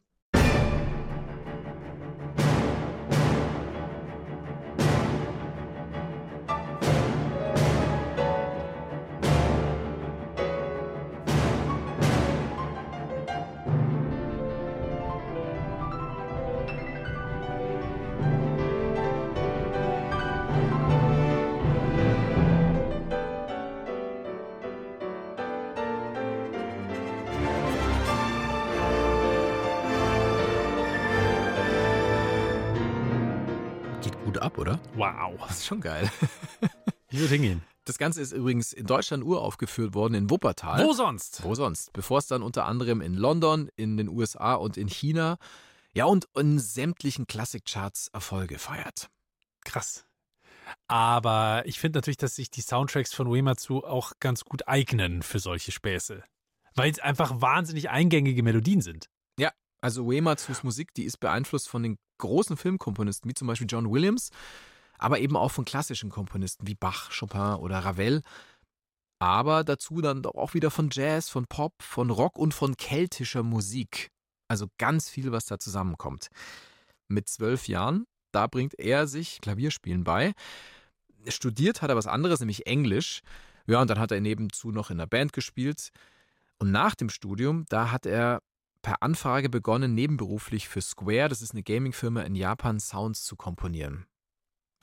Oder? 34.64 34.80
Wow. 34.94 35.38
Das 35.46 35.58
ist 35.58 35.66
schon 35.66 35.82
geil. 35.82 36.10
Wie 37.10 37.20
wird 37.20 37.30
hingehen? 37.30 37.62
Das 37.84 37.98
Ganze 37.98 38.22
ist 38.22 38.32
übrigens 38.32 38.72
in 38.72 38.86
Deutschland 38.86 39.22
uraufgeführt 39.22 39.92
worden, 39.92 40.14
in 40.14 40.30
Wuppertal. 40.30 40.82
Wo 40.82 40.94
sonst? 40.94 41.42
Wo 41.42 41.54
sonst? 41.54 41.92
Bevor 41.92 42.16
es 42.18 42.26
dann 42.26 42.42
unter 42.42 42.64
anderem 42.64 43.02
in 43.02 43.12
London, 43.12 43.68
in 43.76 43.98
den 43.98 44.08
USA 44.08 44.54
und 44.54 44.78
in 44.78 44.88
China, 44.88 45.36
ja 45.92 46.06
und 46.06 46.26
in 46.34 46.58
sämtlichen 46.58 47.26
Klassikcharts 47.26 48.08
Erfolge 48.08 48.58
feiert. 48.58 49.10
Krass. 49.66 50.06
Aber 50.88 51.62
ich 51.66 51.78
finde 51.78 51.98
natürlich, 51.98 52.16
dass 52.16 52.36
sich 52.36 52.50
die 52.50 52.62
Soundtracks 52.62 53.12
von 53.12 53.26
Uematsu 53.26 53.80
auch 53.80 54.14
ganz 54.18 54.46
gut 54.46 54.66
eignen 54.66 55.22
für 55.22 55.40
solche 55.40 55.72
Späße. 55.72 56.24
Weil 56.74 56.90
es 56.90 57.00
einfach 57.00 57.42
wahnsinnig 57.42 57.90
eingängige 57.90 58.42
Melodien 58.42 58.80
sind. 58.80 59.10
Also 59.84 60.04
Uematsus 60.04 60.62
Musik, 60.62 60.94
die 60.94 61.04
ist 61.04 61.18
beeinflusst 61.18 61.68
von 61.68 61.82
den 61.82 61.98
großen 62.18 62.56
Filmkomponisten, 62.56 63.28
wie 63.28 63.34
zum 63.34 63.48
Beispiel 63.48 63.66
John 63.68 63.90
Williams, 63.90 64.30
aber 64.98 65.18
eben 65.20 65.36
auch 65.36 65.50
von 65.50 65.64
klassischen 65.64 66.10
Komponisten 66.10 66.66
wie 66.66 66.74
Bach, 66.74 67.10
Chopin 67.16 67.54
oder 67.54 67.80
Ravel. 67.80 68.22
Aber 69.18 69.64
dazu 69.64 70.00
dann 70.00 70.24
auch 70.26 70.54
wieder 70.54 70.70
von 70.70 70.90
Jazz, 70.92 71.28
von 71.28 71.46
Pop, 71.46 71.74
von 71.80 72.10
Rock 72.10 72.38
und 72.38 72.52
von 72.52 72.76
keltischer 72.76 73.42
Musik. 73.42 74.10
Also 74.48 74.66
ganz 74.78 75.08
viel, 75.08 75.32
was 75.32 75.46
da 75.46 75.58
zusammenkommt. 75.58 76.28
Mit 77.08 77.28
zwölf 77.28 77.68
Jahren, 77.68 78.04
da 78.32 78.46
bringt 78.46 78.78
er 78.78 79.06
sich 79.06 79.40
Klavierspielen 79.40 80.04
bei. 80.04 80.32
Studiert 81.28 81.80
hat 81.80 81.90
er 81.90 81.96
was 81.96 82.06
anderes, 82.06 82.40
nämlich 82.40 82.66
Englisch. 82.66 83.20
Ja, 83.66 83.80
und 83.80 83.88
dann 83.88 83.98
hat 83.98 84.12
er 84.12 84.20
nebenzu 84.20 84.72
noch 84.72 84.90
in 84.90 84.98
der 84.98 85.06
Band 85.06 85.32
gespielt. 85.32 85.90
Und 86.58 86.70
nach 86.70 86.94
dem 86.94 87.08
Studium, 87.08 87.64
da 87.68 87.90
hat 87.90 88.06
er 88.06 88.40
per 88.84 89.02
Anfrage 89.02 89.48
begonnen, 89.48 89.94
nebenberuflich 89.94 90.68
für 90.68 90.82
Square, 90.82 91.30
das 91.30 91.42
ist 91.42 91.52
eine 91.52 91.62
Gaming-Firma 91.62 92.20
in 92.20 92.36
Japan, 92.36 92.78
Sounds 92.78 93.24
zu 93.24 93.34
komponieren. 93.34 94.06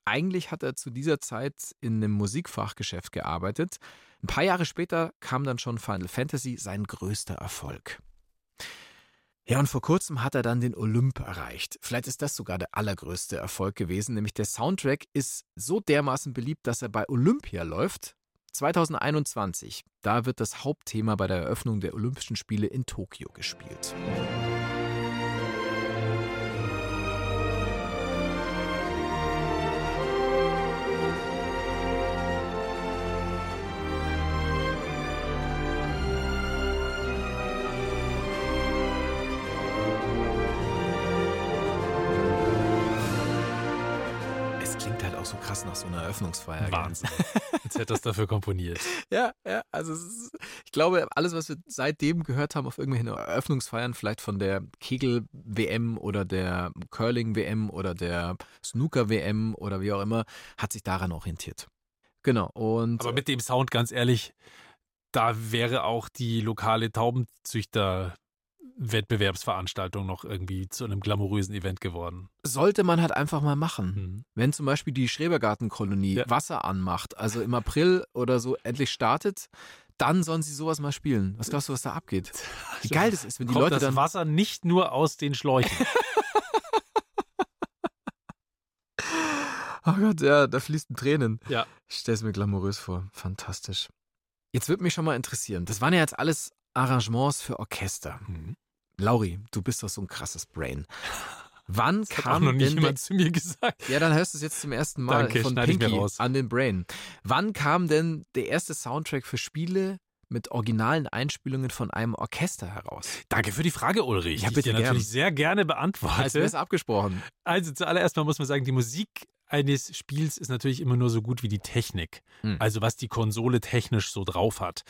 Eigentlich 0.06 0.50
hat 0.50 0.64
er 0.64 0.76
zu 0.76 0.90
dieser 0.90 1.22
Zeit 1.22 1.76
in 1.82 1.98
einem 1.98 2.12
Musikfachgeschäft 2.12 3.12
gearbeitet. 3.12 3.78
Ein 4.24 4.28
paar 4.28 4.44
Jahre 4.44 4.66
später 4.66 5.14
kam 5.20 5.44
dann 5.44 5.60
schon 5.60 5.78
Final 5.78 6.08
Fantasy, 6.08 6.58
sein 6.58 6.84
größter 6.84 7.36
Erfolg. 7.36 8.02
Ja, 9.46 9.60
und 9.60 9.68
vor 9.68 9.82
kurzem 9.82 10.24
hat 10.24 10.34
er 10.34 10.42
dann 10.42 10.62
den 10.62 10.76
Olymp 10.76 11.20
erreicht. 11.20 11.78
Vielleicht 11.82 12.08
ist 12.08 12.24
das 12.24 12.36
sogar 12.36 12.58
der 12.58 12.70
allergrößte 12.72 13.38
Erfolg 13.38 13.76
gewesen, 13.76 14.16
nämlich 14.16 14.34
der 14.34 14.46
Soundtrack 14.46 15.06
ist 15.14 15.46
so 15.56 15.80
dermaßen 15.80 16.34
beliebt, 16.34 16.66
dass 16.66 16.82
er 16.82 16.90
bei 16.90 17.08
Olympia 17.08 17.62
läuft. 17.62 18.16
2021, 18.52 19.84
da 20.02 20.26
wird 20.26 20.40
das 20.40 20.64
Hauptthema 20.64 21.16
bei 21.16 21.28
der 21.28 21.38
Eröffnung 21.38 21.80
der 21.80 21.94
Olympischen 21.94 22.36
Spiele 22.36 22.68
in 22.68 22.86
Tokio 22.86 23.30
gespielt. 23.34 23.96
Eröffnungsfeier. 46.22 46.72
Wahnsinn. 46.72 47.10
Jetzt 47.64 47.76
hätte 47.76 47.86
das 47.94 48.02
dafür 48.02 48.28
komponiert. 48.28 48.80
Ja, 49.12 49.34
ja, 49.46 49.62
also 49.72 49.92
ist, 49.92 50.32
ich 50.64 50.72
glaube, 50.72 51.06
alles, 51.16 51.34
was 51.34 51.50
wir 51.50 51.58
seitdem 51.66 52.24
gehört 52.24 52.56
haben 52.56 52.66
auf 52.66 52.78
irgendwelchen 52.78 53.08
Eröffnungsfeiern, 53.10 53.94
vielleicht 53.94 54.22
von 54.22 54.40
der 54.40 54.62
Kegel-WM 54.80 55.98
oder 55.98 56.24
der 56.24 56.72
Curling-WM 56.92 57.70
oder 57.70 57.94
der 57.94 58.38
Snooker-WM 58.64 59.54
oder 59.56 59.82
wie 59.82 59.92
auch 59.92 60.02
immer, 60.02 60.24
hat 60.58 60.72
sich 60.72 60.84
daran 60.84 61.12
orientiert. 61.12 61.68
Genau, 62.24 62.50
und 62.54 63.02
Aber 63.02 63.12
mit 63.12 63.28
dem 63.28 63.42
Sound, 63.42 63.70
ganz 63.70 63.92
ehrlich, 63.92 64.34
da 65.12 65.36
wäre 65.52 65.84
auch 65.84 66.08
die 66.08 66.40
lokale 66.40 66.92
Taubenzüchter 66.94 68.16
Wettbewerbsveranstaltung 68.78 70.06
noch 70.06 70.24
irgendwie 70.24 70.68
zu 70.70 70.86
einem 70.86 71.00
glamourösen 71.00 71.54
Event 71.56 71.82
geworden. 71.82 72.30
sollte 72.44 72.84
man 72.84 73.02
halt 73.02 73.12
einfach 73.12 73.42
mal 73.42 73.56
machen. 73.56 73.86
Mhm. 73.96 74.24
Wenn 74.36 74.54
zum 74.54 74.66
Beispiel 74.66 74.94
die 74.94 75.08
Schrebergartenkolonie 75.08 76.16
Ja. 76.16 76.30
Wasser 76.30 76.66
anmacht, 76.66 77.18
also 77.18 77.42
im 77.42 77.54
April 77.54 78.04
oder 78.14 78.40
so 78.40 78.56
endlich 78.64 78.92
startet, 78.92 79.48
dann 79.98 80.24
sollen 80.24 80.42
sie 80.42 80.54
sowas 80.54 80.80
mal 80.80 80.92
spielen. 80.92 81.36
Was 81.38 81.50
glaubst 81.50 81.70
du, 81.70 81.74
was 81.74 81.84
da 81.84 81.94
abgeht? 81.94 82.32
Wie 82.82 82.88
geil 82.90 83.12
das 83.12 83.24
ist, 83.26 83.40
wenn 83.40 83.48
die 83.48 83.54
Kommt 83.54 83.64
Leute 83.66 83.76
das 83.76 83.84
dann 83.84 83.96
Wasser 83.96 84.26
nicht 84.26 84.66
nur 84.66 84.92
aus 84.92 85.18
den 85.18 85.36
Schläuchen. 85.36 85.70
Oh 89.84 89.94
Gott, 89.94 90.22
ja, 90.22 90.46
da 90.46 90.60
fließen 90.60 90.96
Tränen. 90.96 91.40
Ja. 91.50 91.66
Ich 91.90 91.98
stelle 91.98 92.14
es 92.16 92.22
mir 92.22 92.32
glamourös 92.32 92.78
vor. 92.78 93.08
Fantastisch. 93.14 93.90
Jetzt 94.54 94.70
würde 94.70 94.84
mich 94.84 94.94
schon 94.94 95.06
mal 95.06 95.16
interessieren. 95.16 95.66
Das 95.66 95.82
waren 95.82 95.94
ja 95.94 96.00
jetzt 96.02 96.18
alles 96.20 96.52
Arrangements 96.76 97.42
für 97.42 97.58
Orchester. 97.60 98.20
Mhm. 98.28 98.56
Lauri, 99.02 99.40
du 99.52 99.62
bist 99.62 99.84
doch 99.84 99.90
so 99.90 100.02
ein 100.02 100.08
krasses 100.08 100.46
Brain. 100.46 100.86
Wann 101.68 102.02
Das 102.02 102.10
kam 102.10 102.44
noch 102.46 102.52
nicht 102.52 102.72
denn 102.72 102.78
jemand 102.80 103.00
zu 103.00 103.14
mir 103.14 103.32
gesagt. 103.32 103.88
der, 103.88 103.94
Ja, 103.94 104.00
dann 104.00 104.14
hörst 104.14 104.34
du 104.34 104.38
es 104.38 104.42
jetzt 104.42 104.62
zum 104.62 104.72
ersten 104.72 105.04
Mal 105.04 105.24
Danke, 105.24 105.42
von 105.42 105.56
Pinky 105.56 106.02
an 106.18 106.34
den 106.34 106.50
Brain. 106.50 106.86
Wann 107.24 107.54
kam 107.54 107.88
denn 107.88 108.26
der 108.36 108.48
erste 108.48 108.74
Soundtrack 108.74 109.26
für 109.26 109.38
Spiele 109.38 109.98
mit 110.28 110.52
originalen 110.52 111.08
Einspielungen 111.08 111.70
von 111.70 111.92
einem 111.92 112.14
Orchester 112.16 112.68
heraus? 112.68 113.08
Danke 113.30 113.52
für 113.52 113.64
die 113.64 113.72
Frage, 113.72 114.04
Ulrich. 114.04 114.42
Ja, 114.42 114.50
die 114.50 114.56
bitte 114.56 114.70
ich 114.72 114.76
dir 114.76 114.82
natürlich 114.82 115.08
sehr 115.08 115.32
gerne 115.32 115.62
Als 115.62 115.68
wäre 115.70 115.76
beantworte. 115.78 116.40
es 116.40 116.56
abgesprochen. 116.56 117.22
Also 117.44 117.72
zuallererst 117.72 118.16
mal 118.18 118.26
muss 118.26 118.38
man 118.40 118.48
sagen, 118.48 118.66
die 118.66 118.72
Musik 118.72 119.08
eines 119.52 119.96
Spiels 119.96 120.38
ist 120.38 120.50
natürlich 120.50 120.82
immer 120.82 120.96
nur 120.96 121.10
so 121.10 121.22
gut 121.22 121.44
wie 121.44 121.48
die 121.48 121.60
Technik. 121.60 122.24
Hm. 122.42 122.58
Also 122.60 122.82
was 122.82 122.96
die 122.96 123.08
Konsole 123.08 123.60
technisch 123.60 124.12
so 124.12 124.24
drauf 124.24 124.62
hat. 124.62 124.84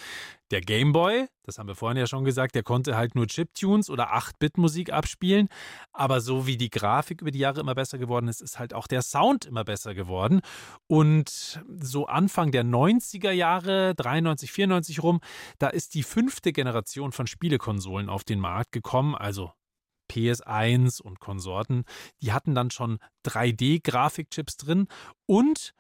Der 0.52 0.62
Game 0.62 0.92
Boy, 0.92 1.28
das 1.44 1.58
haben 1.58 1.68
wir 1.68 1.76
vorhin 1.76 1.98
ja 1.98 2.08
schon 2.08 2.26
gesagt, 2.26 2.56
der 2.56 2.64
konnte 2.64 2.96
halt 2.96 3.16
nur 3.16 3.26
Chiptunes 3.28 3.90
oder 3.90 4.14
8-Bit-Musik 4.14 4.92
abspielen. 4.94 5.48
Aber 5.94 6.22
so 6.22 6.46
wie 6.46 6.58
die 6.58 6.70
Grafik 6.70 7.22
über 7.22 7.32
die 7.32 7.40
Jahre 7.40 7.62
immer 7.62 7.74
besser 7.74 7.98
geworden 7.98 8.28
ist, 8.28 8.42
ist 8.42 8.60
halt 8.60 8.74
auch 8.74 8.88
der 8.88 9.02
Sound 9.02 9.46
immer 9.46 9.64
besser 9.64 9.96
geworden. 9.96 10.42
Und 10.88 11.64
so 11.80 12.06
Anfang 12.06 12.52
der 12.52 12.64
90er 12.64 13.32
Jahre, 13.32 13.96
93, 13.96 14.52
94 14.52 15.02
rum, 15.02 15.22
da 15.58 15.68
ist 15.68 15.96
die 15.96 16.04
fünfte 16.04 16.52
Generation 16.52 17.12
von 17.12 17.28
Spielekonsolen 17.28 18.10
auf 18.10 18.24
den 18.24 18.40
Markt 18.40 18.74
gekommen. 18.74 19.16
Also 19.16 19.52
PS1 20.12 21.02
und 21.02 21.20
Konsorten, 21.20 21.86
die 22.22 22.34
hatten 22.34 22.54
dann 22.54 22.70
schon 22.70 23.00
3D-Grafikchips 23.26 24.58
drin 24.58 24.88
und 25.26 25.74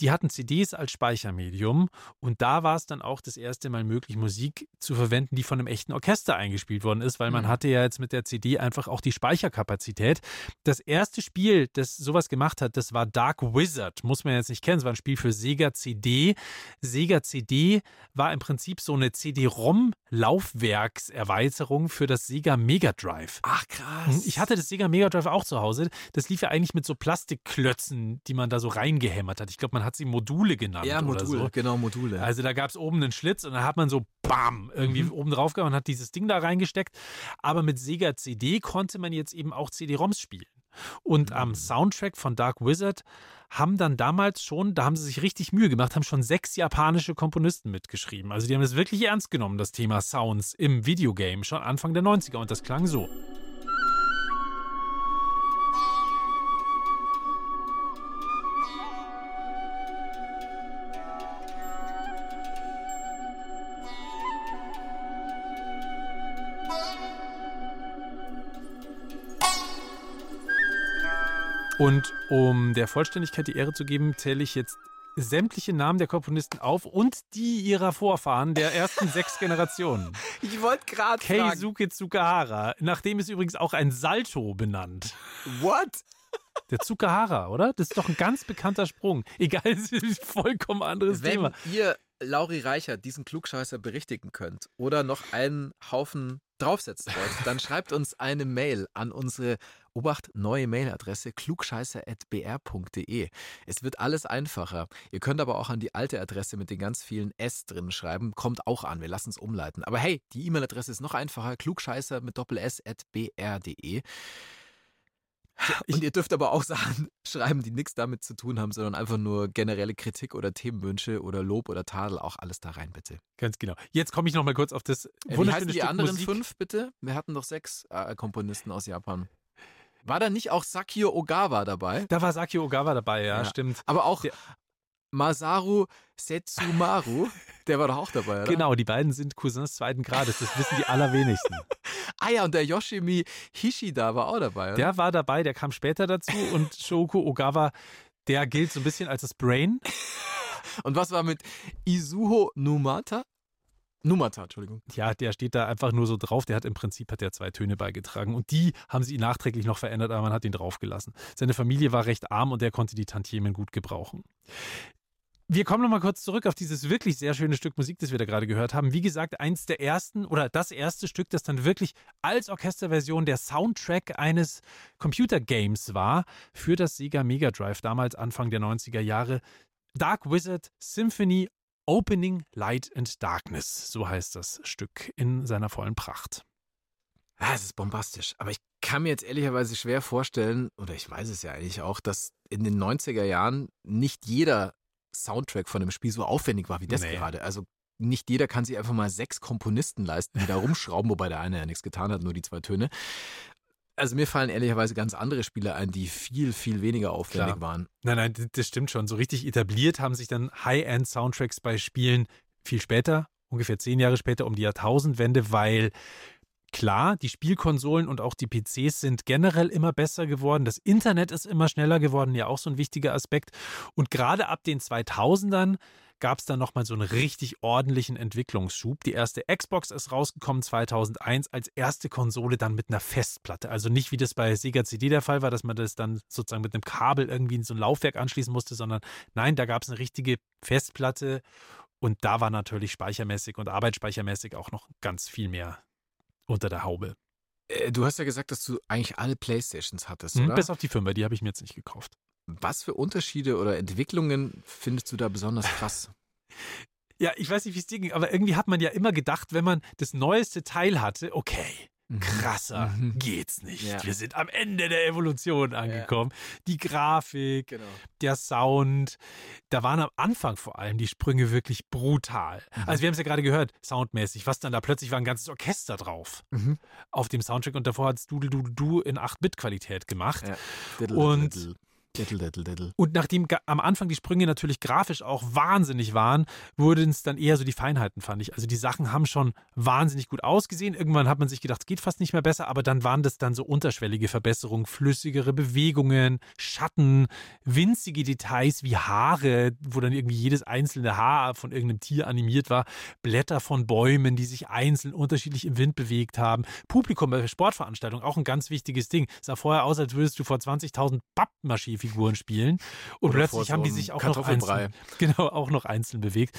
die 0.00 0.10
hatten 0.10 0.30
CDs 0.30 0.74
als 0.74 0.90
Speichermedium 0.92 1.88
und 2.20 2.42
da 2.42 2.62
war 2.62 2.76
es 2.76 2.86
dann 2.86 3.02
auch 3.02 3.20
das 3.20 3.36
erste 3.36 3.70
Mal 3.70 3.84
möglich, 3.84 4.16
Musik 4.16 4.68
zu 4.78 4.94
verwenden, 4.94 5.36
die 5.36 5.42
von 5.42 5.58
einem 5.58 5.66
echten 5.66 5.92
Orchester 5.92 6.36
eingespielt 6.36 6.84
worden 6.84 7.00
ist, 7.00 7.18
weil 7.20 7.30
man 7.30 7.44
Mhm. 7.44 7.48
hatte 7.48 7.68
ja 7.68 7.82
jetzt 7.82 7.98
mit 7.98 8.12
der 8.12 8.24
CD 8.24 8.58
einfach 8.58 8.88
auch 8.88 9.00
die 9.00 9.12
Speicherkapazität. 9.12 10.20
Das 10.64 10.80
erste 10.80 11.22
Spiel, 11.22 11.68
das 11.72 11.96
sowas 11.96 12.28
gemacht 12.28 12.60
hat, 12.62 12.76
das 12.76 12.92
war 12.92 13.06
Dark 13.06 13.42
Wizard, 13.42 14.04
muss 14.04 14.24
man 14.24 14.34
jetzt 14.34 14.50
nicht 14.50 14.62
kennen, 14.62 14.78
es 14.78 14.84
war 14.84 14.92
ein 14.92 14.96
Spiel 14.96 15.16
für 15.16 15.32
Sega 15.32 15.72
CD. 15.72 16.34
Sega 16.80 17.22
CD 17.22 17.80
war 18.14 18.32
im 18.32 18.38
Prinzip 18.38 18.80
so 18.80 18.94
eine 18.94 19.12
CD-ROM-Laufwerkserweiterung 19.12 21.88
für 21.88 22.06
das 22.06 22.26
Sega 22.26 22.56
Mega 22.56 22.92
Drive. 22.92 23.40
Ach, 23.42 23.66
krass. 23.68 24.26
Ich 24.26 24.38
hatte 24.38 24.56
das 24.56 24.68
Sega 24.68 24.88
Mega 24.88 25.08
Drive 25.08 25.26
auch 25.26 25.44
zu 25.44 25.60
Hause. 25.60 25.88
Das 26.12 26.28
lief 26.28 26.42
ja 26.42 26.48
eigentlich 26.48 26.74
mit 26.74 26.86
so 26.86 26.94
Plastikklötzen, 26.94 28.20
die 28.26 28.34
man 28.34 28.50
da 28.50 28.58
so 28.60 28.68
reingehämmert 28.68 29.40
hat. 29.40 29.50
Ich 29.50 29.56
glaube, 29.58 29.76
man 29.76 29.84
hat 29.86 29.96
sie 29.96 30.04
Module 30.04 30.56
genannt 30.58 30.84
ja, 30.86 30.98
oder 30.98 31.22
Module, 31.24 31.38
so. 31.44 31.48
genau, 31.50 31.76
Module. 31.78 32.20
Also 32.22 32.42
da 32.42 32.52
gab 32.52 32.68
es 32.68 32.76
oben 32.76 33.02
einen 33.02 33.12
Schlitz 33.12 33.44
und 33.44 33.52
dann 33.54 33.64
hat 33.64 33.76
man 33.78 33.88
so 33.88 34.02
BAM 34.22 34.70
irgendwie 34.74 35.04
Mhm. 35.04 35.12
oben 35.12 35.30
drauf 35.30 35.54
gehauen 35.54 35.68
und 35.68 35.74
hat 35.76 35.86
dieses 35.86 36.10
Ding 36.10 36.28
da 36.28 36.38
reingesteckt. 36.38 36.94
Aber 37.38 37.62
mit 37.62 37.78
Sega 37.78 38.14
CD 38.16 38.60
konnte 38.60 38.98
man 38.98 39.12
jetzt 39.14 39.32
eben 39.32 39.52
auch 39.54 39.70
CD-ROMs 39.70 40.18
spielen. 40.20 40.44
Und 41.02 41.32
am 41.32 41.50
Mhm. 41.50 41.54
Soundtrack 41.54 42.18
von 42.18 42.36
Dark 42.36 42.60
Wizard 42.60 43.00
haben 43.48 43.78
dann 43.78 43.96
damals 43.96 44.42
schon, 44.42 44.74
da 44.74 44.84
haben 44.84 44.96
sie 44.96 45.04
sich 45.04 45.22
richtig 45.22 45.52
Mühe 45.52 45.68
gemacht, 45.70 45.94
haben 45.96 46.02
schon 46.02 46.22
sechs 46.22 46.56
japanische 46.56 47.14
Komponisten 47.14 47.70
mitgeschrieben. 47.70 48.30
Also 48.32 48.46
die 48.46 48.54
haben 48.54 48.60
es 48.62 48.74
wirklich 48.76 49.02
ernst 49.06 49.30
genommen, 49.30 49.56
das 49.56 49.72
Thema 49.72 50.02
Sounds 50.02 50.52
im 50.52 50.84
Videogame, 50.84 51.44
schon 51.44 51.62
Anfang 51.62 51.94
der 51.94 52.02
90er. 52.02 52.36
Und 52.38 52.50
das 52.50 52.62
klang 52.62 52.86
so. 52.86 53.08
Und 71.78 72.14
um 72.30 72.72
der 72.72 72.88
Vollständigkeit 72.88 73.46
die 73.48 73.56
Ehre 73.56 73.72
zu 73.72 73.84
geben, 73.84 74.14
zähle 74.16 74.42
ich 74.42 74.54
jetzt 74.54 74.76
sämtliche 75.16 75.72
Namen 75.72 75.98
der 75.98 76.06
Komponisten 76.08 76.58
auf 76.58 76.84
und 76.86 77.18
die 77.34 77.60
ihrer 77.60 77.92
Vorfahren 77.92 78.54
der 78.54 78.74
ersten 78.74 79.08
sechs 79.08 79.38
Generationen. 79.40 80.12
ich 80.42 80.60
wollte 80.60 80.86
gerade 80.86 81.24
fragen. 81.24 81.50
Keisuke 81.50 81.88
Tsukahara, 81.88 82.74
nach 82.80 83.00
dem 83.00 83.18
ist 83.18 83.28
übrigens 83.28 83.56
auch 83.56 83.72
ein 83.72 83.90
Salto 83.90 84.54
benannt. 84.54 85.14
What? 85.60 85.88
Der 86.70 86.78
Tsukahara, 86.78 87.48
oder? 87.48 87.72
Das 87.74 87.88
ist 87.88 87.96
doch 87.98 88.08
ein 88.08 88.16
ganz 88.16 88.44
bekannter 88.44 88.86
Sprung. 88.86 89.24
Egal, 89.38 89.62
es 89.64 89.92
ist 89.92 90.02
ein 90.02 90.14
vollkommen 90.42 90.82
anderes 90.82 91.22
Wenn 91.22 91.32
Thema. 91.32 91.52
ihr 91.72 91.96
Lauri 92.20 92.60
Reichert 92.60 93.04
diesen 93.04 93.24
Klugscheißer 93.26 93.78
berichtigen 93.78 94.32
könnt 94.32 94.66
oder 94.78 95.02
noch 95.02 95.32
einen 95.32 95.72
Haufen 95.90 96.40
draufsetzen 96.58 97.12
wollt, 97.14 97.46
dann 97.46 97.58
schreibt 97.58 97.92
uns 97.92 98.18
eine 98.18 98.46
Mail 98.46 98.86
an 98.94 99.12
unsere 99.12 99.56
Obacht 99.96 100.28
neue 100.34 100.66
Mailadresse 100.66 101.32
klugscheißer.br.de. 101.32 103.30
Es 103.64 103.82
wird 103.82 103.98
alles 103.98 104.26
einfacher. 104.26 104.88
Ihr 105.10 105.20
könnt 105.20 105.40
aber 105.40 105.58
auch 105.58 105.70
an 105.70 105.80
die 105.80 105.94
alte 105.94 106.20
Adresse 106.20 106.58
mit 106.58 106.68
den 106.68 106.78
ganz 106.78 107.02
vielen 107.02 107.32
S 107.38 107.64
drin 107.64 107.90
schreiben. 107.90 108.32
Kommt 108.34 108.66
auch 108.66 108.84
an. 108.84 109.00
Wir 109.00 109.08
lassen 109.08 109.30
es 109.30 109.38
umleiten. 109.38 109.82
Aber 109.84 109.96
hey, 109.98 110.20
die 110.34 110.44
E-Mail-Adresse 110.46 110.92
ist 110.92 111.00
noch 111.00 111.14
einfacher. 111.14 111.56
klugscheißer 111.56 112.20
mit 112.20 112.36
doppel 112.36 112.58
S 112.58 112.82
at 112.86 113.04
br.de. 113.10 114.02
Und 115.90 116.02
ihr 116.02 116.10
dürft 116.10 116.34
aber 116.34 116.52
auch 116.52 116.62
Sachen 116.62 117.08
schreiben, 117.26 117.62
die 117.62 117.70
nichts 117.70 117.94
damit 117.94 118.22
zu 118.22 118.34
tun 118.36 118.60
haben, 118.60 118.72
sondern 118.72 118.94
einfach 118.94 119.16
nur 119.16 119.48
generelle 119.48 119.94
Kritik 119.94 120.34
oder 120.34 120.52
Themenwünsche 120.52 121.22
oder 121.22 121.42
Lob 121.42 121.70
oder 121.70 121.84
Tadel. 121.84 122.18
Auch 122.18 122.36
alles 122.38 122.60
da 122.60 122.72
rein, 122.72 122.92
bitte. 122.92 123.18
Ganz 123.38 123.58
genau. 123.58 123.74
Jetzt 123.92 124.12
komme 124.12 124.28
ich 124.28 124.34
noch 124.34 124.44
mal 124.44 124.52
kurz 124.52 124.74
auf 124.74 124.82
das 124.82 125.06
Äh, 125.06 125.10
Wie 125.28 125.36
wunderschöne 125.38 125.52
heißen 125.56 125.68
die 125.68 125.78
Stück 125.78 125.88
anderen 125.88 126.10
Musik. 126.10 126.26
fünf, 126.26 126.56
bitte? 126.56 126.92
Wir 127.00 127.14
hatten 127.14 127.32
doch 127.32 127.44
sechs 127.44 127.84
äh, 127.88 128.14
Komponisten 128.14 128.70
aus 128.70 128.84
Japan. 128.84 129.30
War 130.06 130.20
da 130.20 130.30
nicht 130.30 130.50
auch 130.50 130.64
Sakio 130.64 131.12
Ogawa 131.12 131.64
dabei? 131.64 132.06
Da 132.08 132.22
war 132.22 132.32
Saki 132.32 132.58
Ogawa 132.58 132.94
dabei, 132.94 133.24
ja, 133.24 133.38
Ja. 133.38 133.44
stimmt. 133.44 133.80
Aber 133.86 134.04
auch 134.04 134.22
Der- 134.22 134.32
Masaru 135.12 135.86
Setsumaru, 136.20 137.28
der 137.66 137.78
war 137.78 137.88
doch 137.88 137.96
auch 137.96 138.10
dabei, 138.10 138.42
oder? 138.42 138.44
Genau, 138.52 138.74
die 138.74 138.84
beiden 138.84 139.12
sind 139.12 139.36
Cousins 139.36 139.74
zweiten 139.76 140.02
Grades, 140.02 140.38
das 140.40 140.58
wissen 140.58 140.76
die 140.78 140.84
allerwenigsten. 140.86 141.56
Ah 142.20 142.30
ja, 142.30 142.44
und 142.44 142.54
der 142.54 142.64
Yoshimi 142.64 143.24
Hishida 143.54 144.14
war 144.14 144.26
auch 144.28 144.40
dabei, 144.40 144.68
oder? 144.68 144.74
Der 144.76 144.96
war 144.96 145.12
dabei, 145.12 145.42
der 145.42 145.54
kam 145.54 145.72
später 145.72 146.06
dazu 146.06 146.36
und 146.52 146.74
Shoko 146.74 147.20
Ogawa, 147.20 147.70
Der 148.28 148.46
gilt 148.46 148.72
so 148.72 148.80
ein 148.80 148.84
bisschen 148.84 149.08
als 149.08 149.20
das 149.22 149.34
Brain. 149.34 149.80
Und 150.82 150.94
was 150.96 151.10
war 151.12 151.22
mit 151.22 151.42
Izuho 151.86 152.50
Numata? 152.54 153.22
Numata, 154.06 154.44
Entschuldigung. 154.44 154.82
Ja, 154.94 155.14
der 155.14 155.32
steht 155.32 155.54
da 155.54 155.66
einfach 155.66 155.92
nur 155.92 156.06
so 156.06 156.16
drauf. 156.16 156.44
Der 156.44 156.56
hat 156.56 156.64
im 156.64 156.74
Prinzip 156.74 157.10
hat 157.10 157.22
er 157.22 157.32
zwei 157.32 157.50
Töne 157.50 157.76
beigetragen. 157.76 158.34
Und 158.34 158.50
die 158.50 158.72
haben 158.88 159.02
sie 159.02 159.18
nachträglich 159.18 159.66
noch 159.66 159.78
verändert, 159.78 160.12
aber 160.12 160.22
man 160.22 160.32
hat 160.32 160.44
ihn 160.44 160.52
draufgelassen. 160.52 161.12
Seine 161.34 161.54
Familie 161.54 161.92
war 161.92 162.06
recht 162.06 162.30
arm 162.30 162.52
und 162.52 162.62
der 162.62 162.70
konnte 162.70 162.94
die 162.94 163.04
Tantiemen 163.04 163.52
gut 163.52 163.72
gebrauchen. 163.72 164.22
Wir 165.48 165.64
kommen 165.64 165.82
nochmal 165.82 166.00
kurz 166.00 166.22
zurück 166.22 166.46
auf 166.46 166.56
dieses 166.56 166.88
wirklich 166.88 167.18
sehr 167.18 167.32
schöne 167.32 167.56
Stück 167.56 167.76
Musik, 167.76 167.98
das 168.00 168.10
wir 168.10 168.18
da 168.18 168.24
gerade 168.24 168.48
gehört 168.48 168.74
haben. 168.74 168.92
Wie 168.92 169.00
gesagt, 169.00 169.38
eins 169.38 169.64
der 169.64 169.80
ersten 169.80 170.24
oder 170.24 170.48
das 170.48 170.72
erste 170.72 171.06
Stück, 171.06 171.30
das 171.30 171.44
dann 171.44 171.64
wirklich 171.64 171.92
als 172.20 172.48
Orchesterversion 172.48 173.26
der 173.26 173.36
Soundtrack 173.36 174.18
eines 174.18 174.60
Computergames 174.98 175.94
war 175.94 176.24
für 176.52 176.74
das 176.74 176.96
Sega 176.96 177.22
Mega 177.22 177.52
Drive, 177.52 177.80
damals 177.80 178.16
Anfang 178.16 178.50
der 178.50 178.60
90er 178.60 179.00
Jahre. 179.00 179.40
Dark 179.94 180.28
Wizard 180.30 180.72
Symphony 180.80 181.48
Opening 181.86 182.42
Light 182.54 182.90
and 182.96 183.22
Darkness, 183.22 183.90
so 183.90 184.08
heißt 184.08 184.34
das 184.34 184.60
Stück 184.64 185.12
in 185.16 185.46
seiner 185.46 185.68
vollen 185.68 185.94
Pracht. 185.94 186.42
Ja, 187.40 187.54
es 187.54 187.64
ist 187.64 187.76
bombastisch. 187.76 188.34
Aber 188.38 188.50
ich 188.50 188.58
kann 188.80 189.02
mir 189.02 189.10
jetzt 189.10 189.22
ehrlicherweise 189.24 189.76
schwer 189.76 190.00
vorstellen, 190.02 190.70
oder 190.80 190.94
ich 190.94 191.08
weiß 191.08 191.28
es 191.28 191.42
ja 191.42 191.52
eigentlich 191.52 191.82
auch, 191.82 192.00
dass 192.00 192.30
in 192.50 192.64
den 192.64 192.78
90er 192.82 193.24
Jahren 193.24 193.68
nicht 193.84 194.26
jeder 194.26 194.74
Soundtrack 195.14 195.68
von 195.68 195.82
einem 195.82 195.90
Spiel 195.90 196.12
so 196.12 196.24
aufwendig 196.24 196.68
war 196.68 196.80
wie 196.80 196.86
das 196.86 197.02
Nee. 197.02 197.12
gerade. 197.14 197.42
Also 197.42 197.64
nicht 197.98 198.28
jeder 198.30 198.46
kann 198.48 198.64
sich 198.64 198.76
einfach 198.76 198.92
mal 198.92 199.08
sechs 199.08 199.40
Komponisten 199.40 200.04
leisten, 200.04 200.38
die 200.38 200.46
da 200.46 200.56
rumschrauben, 200.56 201.10
wobei 201.10 201.28
der 201.28 201.40
eine 201.40 201.58
ja 201.58 201.66
nichts 201.66 201.82
getan 201.82 202.12
hat, 202.12 202.22
nur 202.22 202.34
die 202.34 202.42
zwei 202.42 202.60
Töne. 202.60 202.88
Also 203.96 204.14
mir 204.14 204.26
fallen 204.26 204.50
ehrlicherweise 204.50 204.94
ganz 204.94 205.14
andere 205.14 205.42
Spiele 205.42 205.74
ein, 205.74 205.90
die 205.90 206.06
viel, 206.06 206.52
viel 206.52 206.82
weniger 206.82 207.12
aufwendig 207.12 207.56
Klar. 207.56 207.60
waren. 207.60 207.86
Nein, 208.04 208.16
nein, 208.16 208.48
das 208.52 208.68
stimmt 208.68 208.90
schon. 208.90 209.06
So 209.06 209.16
richtig 209.16 209.46
etabliert 209.46 210.00
haben 210.00 210.14
sich 210.14 210.28
dann 210.28 210.50
High-End-Soundtracks 210.64 211.60
bei 211.60 211.78
Spielen 211.78 212.26
viel 212.62 212.80
später, 212.80 213.26
ungefähr 213.48 213.78
zehn 213.78 213.98
Jahre 213.98 214.18
später, 214.18 214.46
um 214.46 214.54
die 214.54 214.62
Jahrtausendwende, 214.62 215.50
weil 215.50 215.92
klar, 216.72 217.16
die 217.16 217.28
Spielkonsolen 217.28 218.08
und 218.08 218.20
auch 218.20 218.34
die 218.34 218.46
PCs 218.46 219.00
sind 219.00 219.26
generell 219.26 219.68
immer 219.68 219.92
besser 219.92 220.26
geworden. 220.26 220.64
Das 220.64 220.78
Internet 220.78 221.32
ist 221.32 221.46
immer 221.46 221.68
schneller 221.68 222.00
geworden, 222.00 222.34
ja 222.34 222.46
auch 222.46 222.58
so 222.58 222.70
ein 222.70 222.78
wichtiger 222.78 223.14
Aspekt. 223.14 223.50
Und 223.94 224.10
gerade 224.10 224.48
ab 224.48 224.62
den 224.64 224.80
2000ern 224.80 225.76
gab 226.20 226.38
es 226.38 226.46
dann 226.46 226.58
nochmal 226.58 226.86
so 226.86 226.94
einen 226.94 227.02
richtig 227.02 227.62
ordentlichen 227.62 228.16
Entwicklungsschub. 228.16 229.04
Die 229.04 229.12
erste 229.12 229.42
Xbox 229.54 229.90
ist 229.90 230.12
rausgekommen 230.12 230.62
2001 230.62 231.48
als 231.48 231.68
erste 231.74 232.08
Konsole 232.08 232.56
dann 232.56 232.74
mit 232.74 232.88
einer 232.88 233.00
Festplatte. 233.00 233.68
Also 233.68 233.88
nicht 233.88 234.12
wie 234.12 234.16
das 234.16 234.34
bei 234.34 234.54
Sega 234.54 234.84
CD 234.84 235.08
der 235.08 235.22
Fall 235.22 235.42
war, 235.42 235.50
dass 235.50 235.64
man 235.64 235.76
das 235.76 235.94
dann 235.94 236.20
sozusagen 236.28 236.62
mit 236.62 236.74
einem 236.74 236.82
Kabel 236.82 237.28
irgendwie 237.28 237.56
in 237.56 237.64
so 237.64 237.74
ein 237.74 237.78
Laufwerk 237.78 238.16
anschließen 238.16 238.52
musste, 238.52 238.74
sondern 238.74 239.00
nein, 239.34 239.56
da 239.56 239.66
gab 239.66 239.82
es 239.82 239.90
eine 239.90 239.98
richtige 239.98 240.36
Festplatte 240.62 241.42
und 241.98 242.18
da 242.22 242.40
war 242.40 242.50
natürlich 242.50 242.92
speichermäßig 242.92 243.58
und 243.58 243.68
arbeitsspeichermäßig 243.68 244.54
auch 244.56 244.70
noch 244.70 244.88
ganz 245.00 245.28
viel 245.28 245.48
mehr 245.48 245.78
unter 246.46 246.68
der 246.68 246.82
Haube. 246.84 247.14
Äh, 247.68 247.92
Du 247.92 248.04
hast 248.04 248.18
ja 248.18 248.24
gesagt, 248.24 248.50
dass 248.50 248.64
du 248.64 248.78
eigentlich 248.88 249.18
alle 249.18 249.36
Playstations 249.36 250.08
hattest, 250.08 250.36
Hm, 250.36 250.46
oder? 250.46 250.54
Bis 250.54 250.70
auf 250.70 250.78
die 250.78 250.88
Fünfer, 250.88 251.14
die 251.14 251.24
habe 251.24 251.34
ich 251.34 251.42
mir 251.42 251.48
jetzt 251.50 251.60
nicht 251.62 251.74
gekauft. 251.74 252.14
Was 252.46 252.82
für 252.84 252.94
Unterschiede 252.94 253.58
oder 253.58 253.76
Entwicklungen 253.76 254.62
findest 254.64 255.10
du 255.10 255.16
da 255.16 255.28
besonders 255.28 255.66
krass? 255.66 256.10
Ja, 257.18 257.32
ich 257.36 257.48
weiß 257.48 257.64
nicht, 257.64 257.74
wie 257.74 257.78
es 257.78 257.86
dir 257.86 257.98
ging, 257.98 258.12
aber 258.12 258.30
irgendwie 258.30 258.56
hat 258.56 258.68
man 258.68 258.78
ja 258.78 258.90
immer 258.90 259.10
gedacht, 259.10 259.54
wenn 259.54 259.64
man 259.64 259.80
das 259.96 260.12
neueste 260.12 260.64
Teil 260.64 261.00
hatte, 261.00 261.34
okay, 261.34 261.88
krasser 262.20 262.88
Mhm. 262.96 263.18
geht's 263.18 263.62
nicht. 263.62 263.82
Ja. 263.82 264.02
Wir 264.04 264.14
sind 264.14 264.36
am 264.36 264.48
Ende 264.48 264.88
der 264.88 265.06
Evolution 265.06 265.74
angekommen. 265.74 266.32
Die 266.68 266.76
Grafik, 266.76 267.68
Genau. 267.68 267.84
der 268.20 268.36
Sound, 268.36 269.16
da 269.70 269.82
waren 269.82 270.00
am 270.00 270.10
Anfang 270.16 270.56
vor 270.56 270.78
allem 270.78 270.98
die 270.98 271.08
Sprünge 271.08 271.50
wirklich 271.50 271.88
brutal. 271.90 272.62
Mhm. 272.76 272.82
Also 272.86 273.02
wir 273.02 273.08
haben 273.08 273.12
es 273.12 273.18
ja 273.18 273.24
gerade 273.24 273.42
gehört, 273.42 273.72
soundmäßig, 273.84 274.46
was 274.46 274.60
dann 274.60 274.72
da 274.72 274.80
plötzlich 274.80 275.10
war 275.10 275.18
ein 275.18 275.24
ganzes 275.24 275.48
Orchester 275.48 275.96
drauf 275.96 276.44
Mhm. 276.50 276.78
auf 277.10 277.28
dem 277.28 277.40
Soundtrack 277.42 277.74
und 277.74 277.86
davor 277.86 278.08
hat 278.08 278.18
es 278.18 278.26
Doodle 278.26 278.50
Doodle 278.50 278.72
Du 278.72 279.00
in 279.00 279.18
8-Bit-Qualität 279.18 280.06
gemacht. 280.06 280.46
Ja. 280.46 280.56
Diddle, 281.00 281.16
Und- 281.16 281.54
diddle, 281.54 281.74
diddle, 282.18 282.38
diddle, 282.38 282.64
diddle. 282.64 282.92
Und 282.96 283.14
nachdem 283.14 283.46
am 283.66 283.80
Anfang 283.80 284.08
die 284.08 284.14
Sprünge 284.14 284.46
natürlich 284.46 284.80
grafisch 284.80 285.22
auch 285.22 285.42
wahnsinnig 285.46 286.14
waren, 286.14 286.46
wurden 286.76 287.10
es 287.10 287.22
dann 287.22 287.38
eher 287.38 287.56
so 287.56 287.64
die 287.64 287.72
Feinheiten, 287.72 288.22
fand 288.22 288.42
ich. 288.42 288.54
Also 288.54 288.66
die 288.66 288.76
Sachen 288.76 289.12
haben 289.12 289.26
schon 289.26 289.52
wahnsinnig 289.74 290.28
gut 290.28 290.42
ausgesehen. 290.44 290.94
Irgendwann 290.94 291.28
hat 291.28 291.38
man 291.38 291.48
sich 291.48 291.60
gedacht, 291.60 291.82
es 291.82 291.86
geht 291.86 292.00
fast 292.00 292.20
nicht 292.20 292.32
mehr 292.32 292.42
besser, 292.42 292.68
aber 292.68 292.82
dann 292.82 293.04
waren 293.04 293.22
das 293.22 293.38
dann 293.38 293.54
so 293.54 293.64
unterschwellige 293.64 294.28
Verbesserungen, 294.28 294.86
flüssigere 294.86 295.52
Bewegungen, 295.52 296.38
Schatten, 296.58 297.26
winzige 297.64 298.22
Details 298.22 298.82
wie 298.82 298.96
Haare, 298.96 299.72
wo 299.80 300.00
dann 300.00 300.12
irgendwie 300.12 300.36
jedes 300.36 300.62
einzelne 300.62 301.16
Haar 301.16 301.54
von 301.54 301.72
irgendeinem 301.72 302.00
Tier 302.00 302.26
animiert 302.26 302.70
war, 302.70 302.84
Blätter 303.22 303.60
von 303.60 303.86
Bäumen, 303.86 304.36
die 304.36 304.44
sich 304.44 304.68
einzeln 304.68 305.14
unterschiedlich 305.14 305.66
im 305.66 305.78
Wind 305.78 305.96
bewegt 305.96 306.38
haben. 306.38 306.64
Publikum 306.88 307.30
bei 307.30 307.46
Sportveranstaltungen, 307.46 308.24
auch 308.24 308.36
ein 308.36 308.44
ganz 308.44 308.70
wichtiges 308.70 309.08
Ding. 309.08 309.26
Sah 309.40 309.56
vorher 309.56 309.84
aus, 309.84 309.98
als 309.98 310.14
würdest 310.14 310.38
du 310.38 310.44
vor 310.44 310.58
20.000 310.58 311.20
Pappmaché-Figuren 312.06 312.34
spielen. 312.34 312.78
Und 313.20 313.30
Oder 313.30 313.38
plötzlich 313.38 313.70
haben 313.70 313.82
die 313.82 313.90
sich 313.90 314.12
auch 314.12 314.22
noch 314.22 314.46
einzeln, 314.46 314.92
genau, 315.18 315.48
auch 315.48 315.70
noch 315.70 315.84
einzeln 315.84 316.20
bewegt. 316.20 316.58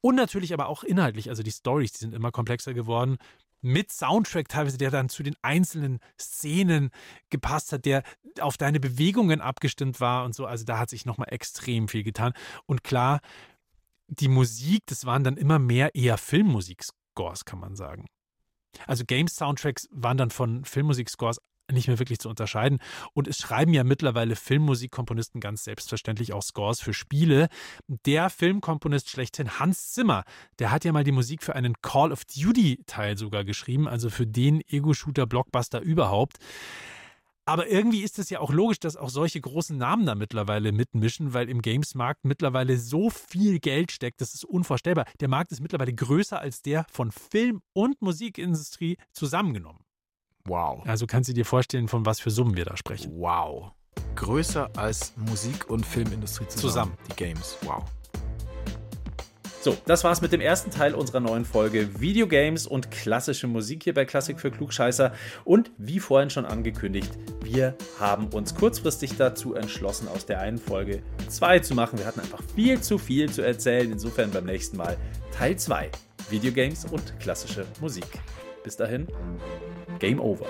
Und 0.00 0.14
natürlich 0.14 0.52
aber 0.52 0.68
auch 0.68 0.84
inhaltlich, 0.84 1.28
also 1.28 1.42
die 1.42 1.52
Stories, 1.52 1.92
die 1.92 1.98
sind 1.98 2.14
immer 2.14 2.30
komplexer 2.30 2.74
geworden. 2.74 3.16
Mit 3.60 3.90
Soundtrack 3.90 4.48
teilweise, 4.48 4.78
der 4.78 4.92
dann 4.92 5.08
zu 5.08 5.24
den 5.24 5.34
einzelnen 5.42 5.98
Szenen 6.18 6.90
gepasst 7.28 7.72
hat, 7.72 7.84
der 7.86 8.04
auf 8.40 8.56
deine 8.56 8.78
Bewegungen 8.78 9.40
abgestimmt 9.40 10.00
war 10.00 10.24
und 10.24 10.34
so. 10.34 10.46
Also 10.46 10.64
da 10.64 10.78
hat 10.78 10.90
sich 10.90 11.06
nochmal 11.06 11.28
extrem 11.32 11.88
viel 11.88 12.04
getan. 12.04 12.34
Und 12.66 12.84
klar, 12.84 13.20
die 14.06 14.28
Musik, 14.28 14.84
das 14.86 15.06
waren 15.06 15.24
dann 15.24 15.36
immer 15.36 15.58
mehr 15.58 15.94
eher 15.96 16.18
Filmmusik-Scores, 16.18 17.44
kann 17.44 17.58
man 17.58 17.74
sagen. 17.74 18.06
Also 18.86 19.04
Games-Soundtracks 19.04 19.88
waren 19.90 20.16
dann 20.16 20.30
von 20.30 20.64
Filmmusik-Scores 20.64 21.40
nicht 21.72 21.88
mehr 21.88 21.98
wirklich 21.98 22.18
zu 22.18 22.28
unterscheiden. 22.28 22.78
Und 23.14 23.28
es 23.28 23.38
schreiben 23.38 23.72
ja 23.72 23.84
mittlerweile 23.84 24.36
Filmmusikkomponisten 24.36 25.40
ganz 25.40 25.64
selbstverständlich 25.64 26.32
auch 26.32 26.42
Scores 26.42 26.80
für 26.80 26.94
Spiele. 26.94 27.48
Der 27.86 28.30
Filmkomponist 28.30 29.10
schlechthin 29.10 29.58
Hans 29.58 29.92
Zimmer, 29.92 30.24
der 30.58 30.70
hat 30.70 30.84
ja 30.84 30.92
mal 30.92 31.04
die 31.04 31.12
Musik 31.12 31.42
für 31.42 31.54
einen 31.54 31.74
Call 31.82 32.12
of 32.12 32.24
Duty-Teil 32.24 33.16
sogar 33.16 33.44
geschrieben, 33.44 33.88
also 33.88 34.10
für 34.10 34.26
den 34.26 34.62
Ego-Shooter-Blockbuster 34.68 35.80
überhaupt. 35.80 36.38
Aber 37.48 37.66
irgendwie 37.66 38.02
ist 38.02 38.18
es 38.18 38.28
ja 38.28 38.40
auch 38.40 38.52
logisch, 38.52 38.78
dass 38.78 38.98
auch 38.98 39.08
solche 39.08 39.40
großen 39.40 39.78
Namen 39.78 40.04
da 40.04 40.14
mittlerweile 40.14 40.70
mitmischen, 40.70 41.32
weil 41.32 41.48
im 41.48 41.62
Games-Markt 41.62 42.26
mittlerweile 42.26 42.76
so 42.76 43.08
viel 43.08 43.58
Geld 43.58 43.90
steckt, 43.90 44.20
das 44.20 44.34
ist 44.34 44.44
unvorstellbar. 44.44 45.06
Der 45.20 45.28
Markt 45.28 45.50
ist 45.52 45.62
mittlerweile 45.62 45.94
größer 45.94 46.38
als 46.38 46.60
der 46.60 46.84
von 46.90 47.10
Film- 47.10 47.62
und 47.72 48.02
Musikindustrie 48.02 48.98
zusammengenommen. 49.12 49.87
Wow. 50.48 50.82
Also 50.86 51.06
kannst 51.06 51.28
du 51.28 51.34
dir 51.34 51.44
vorstellen, 51.44 51.88
von 51.88 52.06
was 52.06 52.20
für 52.20 52.30
Summen 52.30 52.56
wir 52.56 52.64
da 52.64 52.76
sprechen. 52.76 53.12
Wow. 53.16 53.72
Größer 54.16 54.70
als 54.76 55.12
Musik- 55.16 55.70
und 55.70 55.84
Filmindustrie 55.84 56.48
zusammen. 56.48 56.60
Zusammen. 56.60 56.98
Die 57.10 57.16
Games. 57.16 57.58
Wow. 57.62 57.84
So, 59.60 59.76
das 59.86 60.04
war's 60.04 60.22
mit 60.22 60.32
dem 60.32 60.40
ersten 60.40 60.70
Teil 60.70 60.94
unserer 60.94 61.18
neuen 61.18 61.44
Folge 61.44 62.00
Videogames 62.00 62.66
und 62.66 62.92
klassische 62.92 63.48
Musik 63.48 63.82
hier 63.82 63.92
bei 63.92 64.04
Klassik 64.04 64.38
für 64.38 64.52
Klugscheißer. 64.52 65.12
Und 65.44 65.72
wie 65.78 65.98
vorhin 65.98 66.30
schon 66.30 66.46
angekündigt, 66.46 67.10
wir 67.42 67.74
haben 67.98 68.28
uns 68.28 68.54
kurzfristig 68.54 69.16
dazu 69.16 69.54
entschlossen, 69.54 70.06
aus 70.08 70.26
der 70.26 70.40
einen 70.40 70.58
Folge 70.58 71.02
zwei 71.28 71.58
zu 71.58 71.74
machen. 71.74 71.98
Wir 71.98 72.06
hatten 72.06 72.20
einfach 72.20 72.42
viel 72.54 72.80
zu 72.80 72.98
viel 72.98 73.30
zu 73.30 73.42
erzählen. 73.42 73.90
Insofern 73.90 74.30
beim 74.30 74.44
nächsten 74.44 74.76
Mal 74.76 74.96
Teil 75.32 75.56
2. 75.56 75.90
Videogames 76.30 76.84
und 76.84 77.18
klassische 77.18 77.66
Musik. 77.80 78.06
Bis 78.62 78.76
dahin, 78.76 79.08
Game 79.98 80.20
Over. 80.20 80.46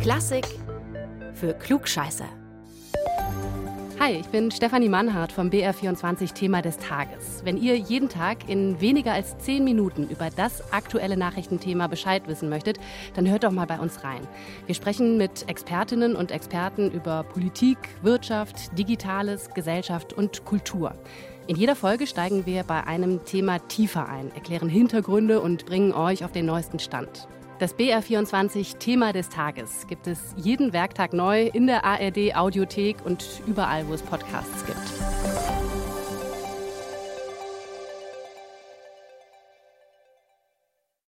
Klassik 0.00 0.46
für 1.34 1.54
Klugscheißer. 1.54 2.26
Hi, 4.00 4.14
ich 4.14 4.26
bin 4.26 4.50
Stefanie 4.50 4.88
Mannhardt 4.88 5.30
vom 5.30 5.48
BR24 5.48 6.34
Thema 6.34 6.60
des 6.60 6.76
Tages. 6.78 7.42
Wenn 7.44 7.56
ihr 7.56 7.76
jeden 7.76 8.08
Tag 8.08 8.48
in 8.48 8.80
weniger 8.80 9.12
als 9.12 9.38
10 9.38 9.62
Minuten 9.62 10.08
über 10.08 10.28
das 10.34 10.72
aktuelle 10.72 11.16
Nachrichtenthema 11.16 11.86
Bescheid 11.86 12.26
wissen 12.26 12.48
möchtet, 12.48 12.78
dann 13.14 13.30
hört 13.30 13.44
doch 13.44 13.52
mal 13.52 13.68
bei 13.68 13.78
uns 13.78 14.02
rein. 14.02 14.26
Wir 14.66 14.74
sprechen 14.74 15.18
mit 15.18 15.48
Expertinnen 15.48 16.16
und 16.16 16.32
Experten 16.32 16.90
über 16.90 17.22
Politik, 17.22 17.78
Wirtschaft, 18.02 18.76
Digitales, 18.76 19.50
Gesellschaft 19.54 20.12
und 20.12 20.44
Kultur. 20.44 20.96
In 21.52 21.58
jeder 21.58 21.76
Folge 21.76 22.06
steigen 22.06 22.46
wir 22.46 22.62
bei 22.62 22.86
einem 22.86 23.26
Thema 23.26 23.58
tiefer 23.58 24.08
ein, 24.08 24.34
erklären 24.34 24.70
Hintergründe 24.70 25.42
und 25.42 25.66
bringen 25.66 25.92
euch 25.92 26.24
auf 26.24 26.32
den 26.32 26.46
neuesten 26.46 26.78
Stand. 26.78 27.28
Das 27.58 27.76
BR24 27.76 28.78
Thema 28.78 29.12
des 29.12 29.28
Tages 29.28 29.86
gibt 29.86 30.06
es 30.06 30.18
jeden 30.38 30.72
Werktag 30.72 31.12
neu 31.12 31.48
in 31.48 31.66
der 31.66 31.84
ARD 31.84 32.34
Audiothek 32.34 33.04
und 33.04 33.42
überall, 33.46 33.86
wo 33.86 33.92
es 33.92 34.00
Podcasts 34.00 34.64
gibt. 34.64 35.71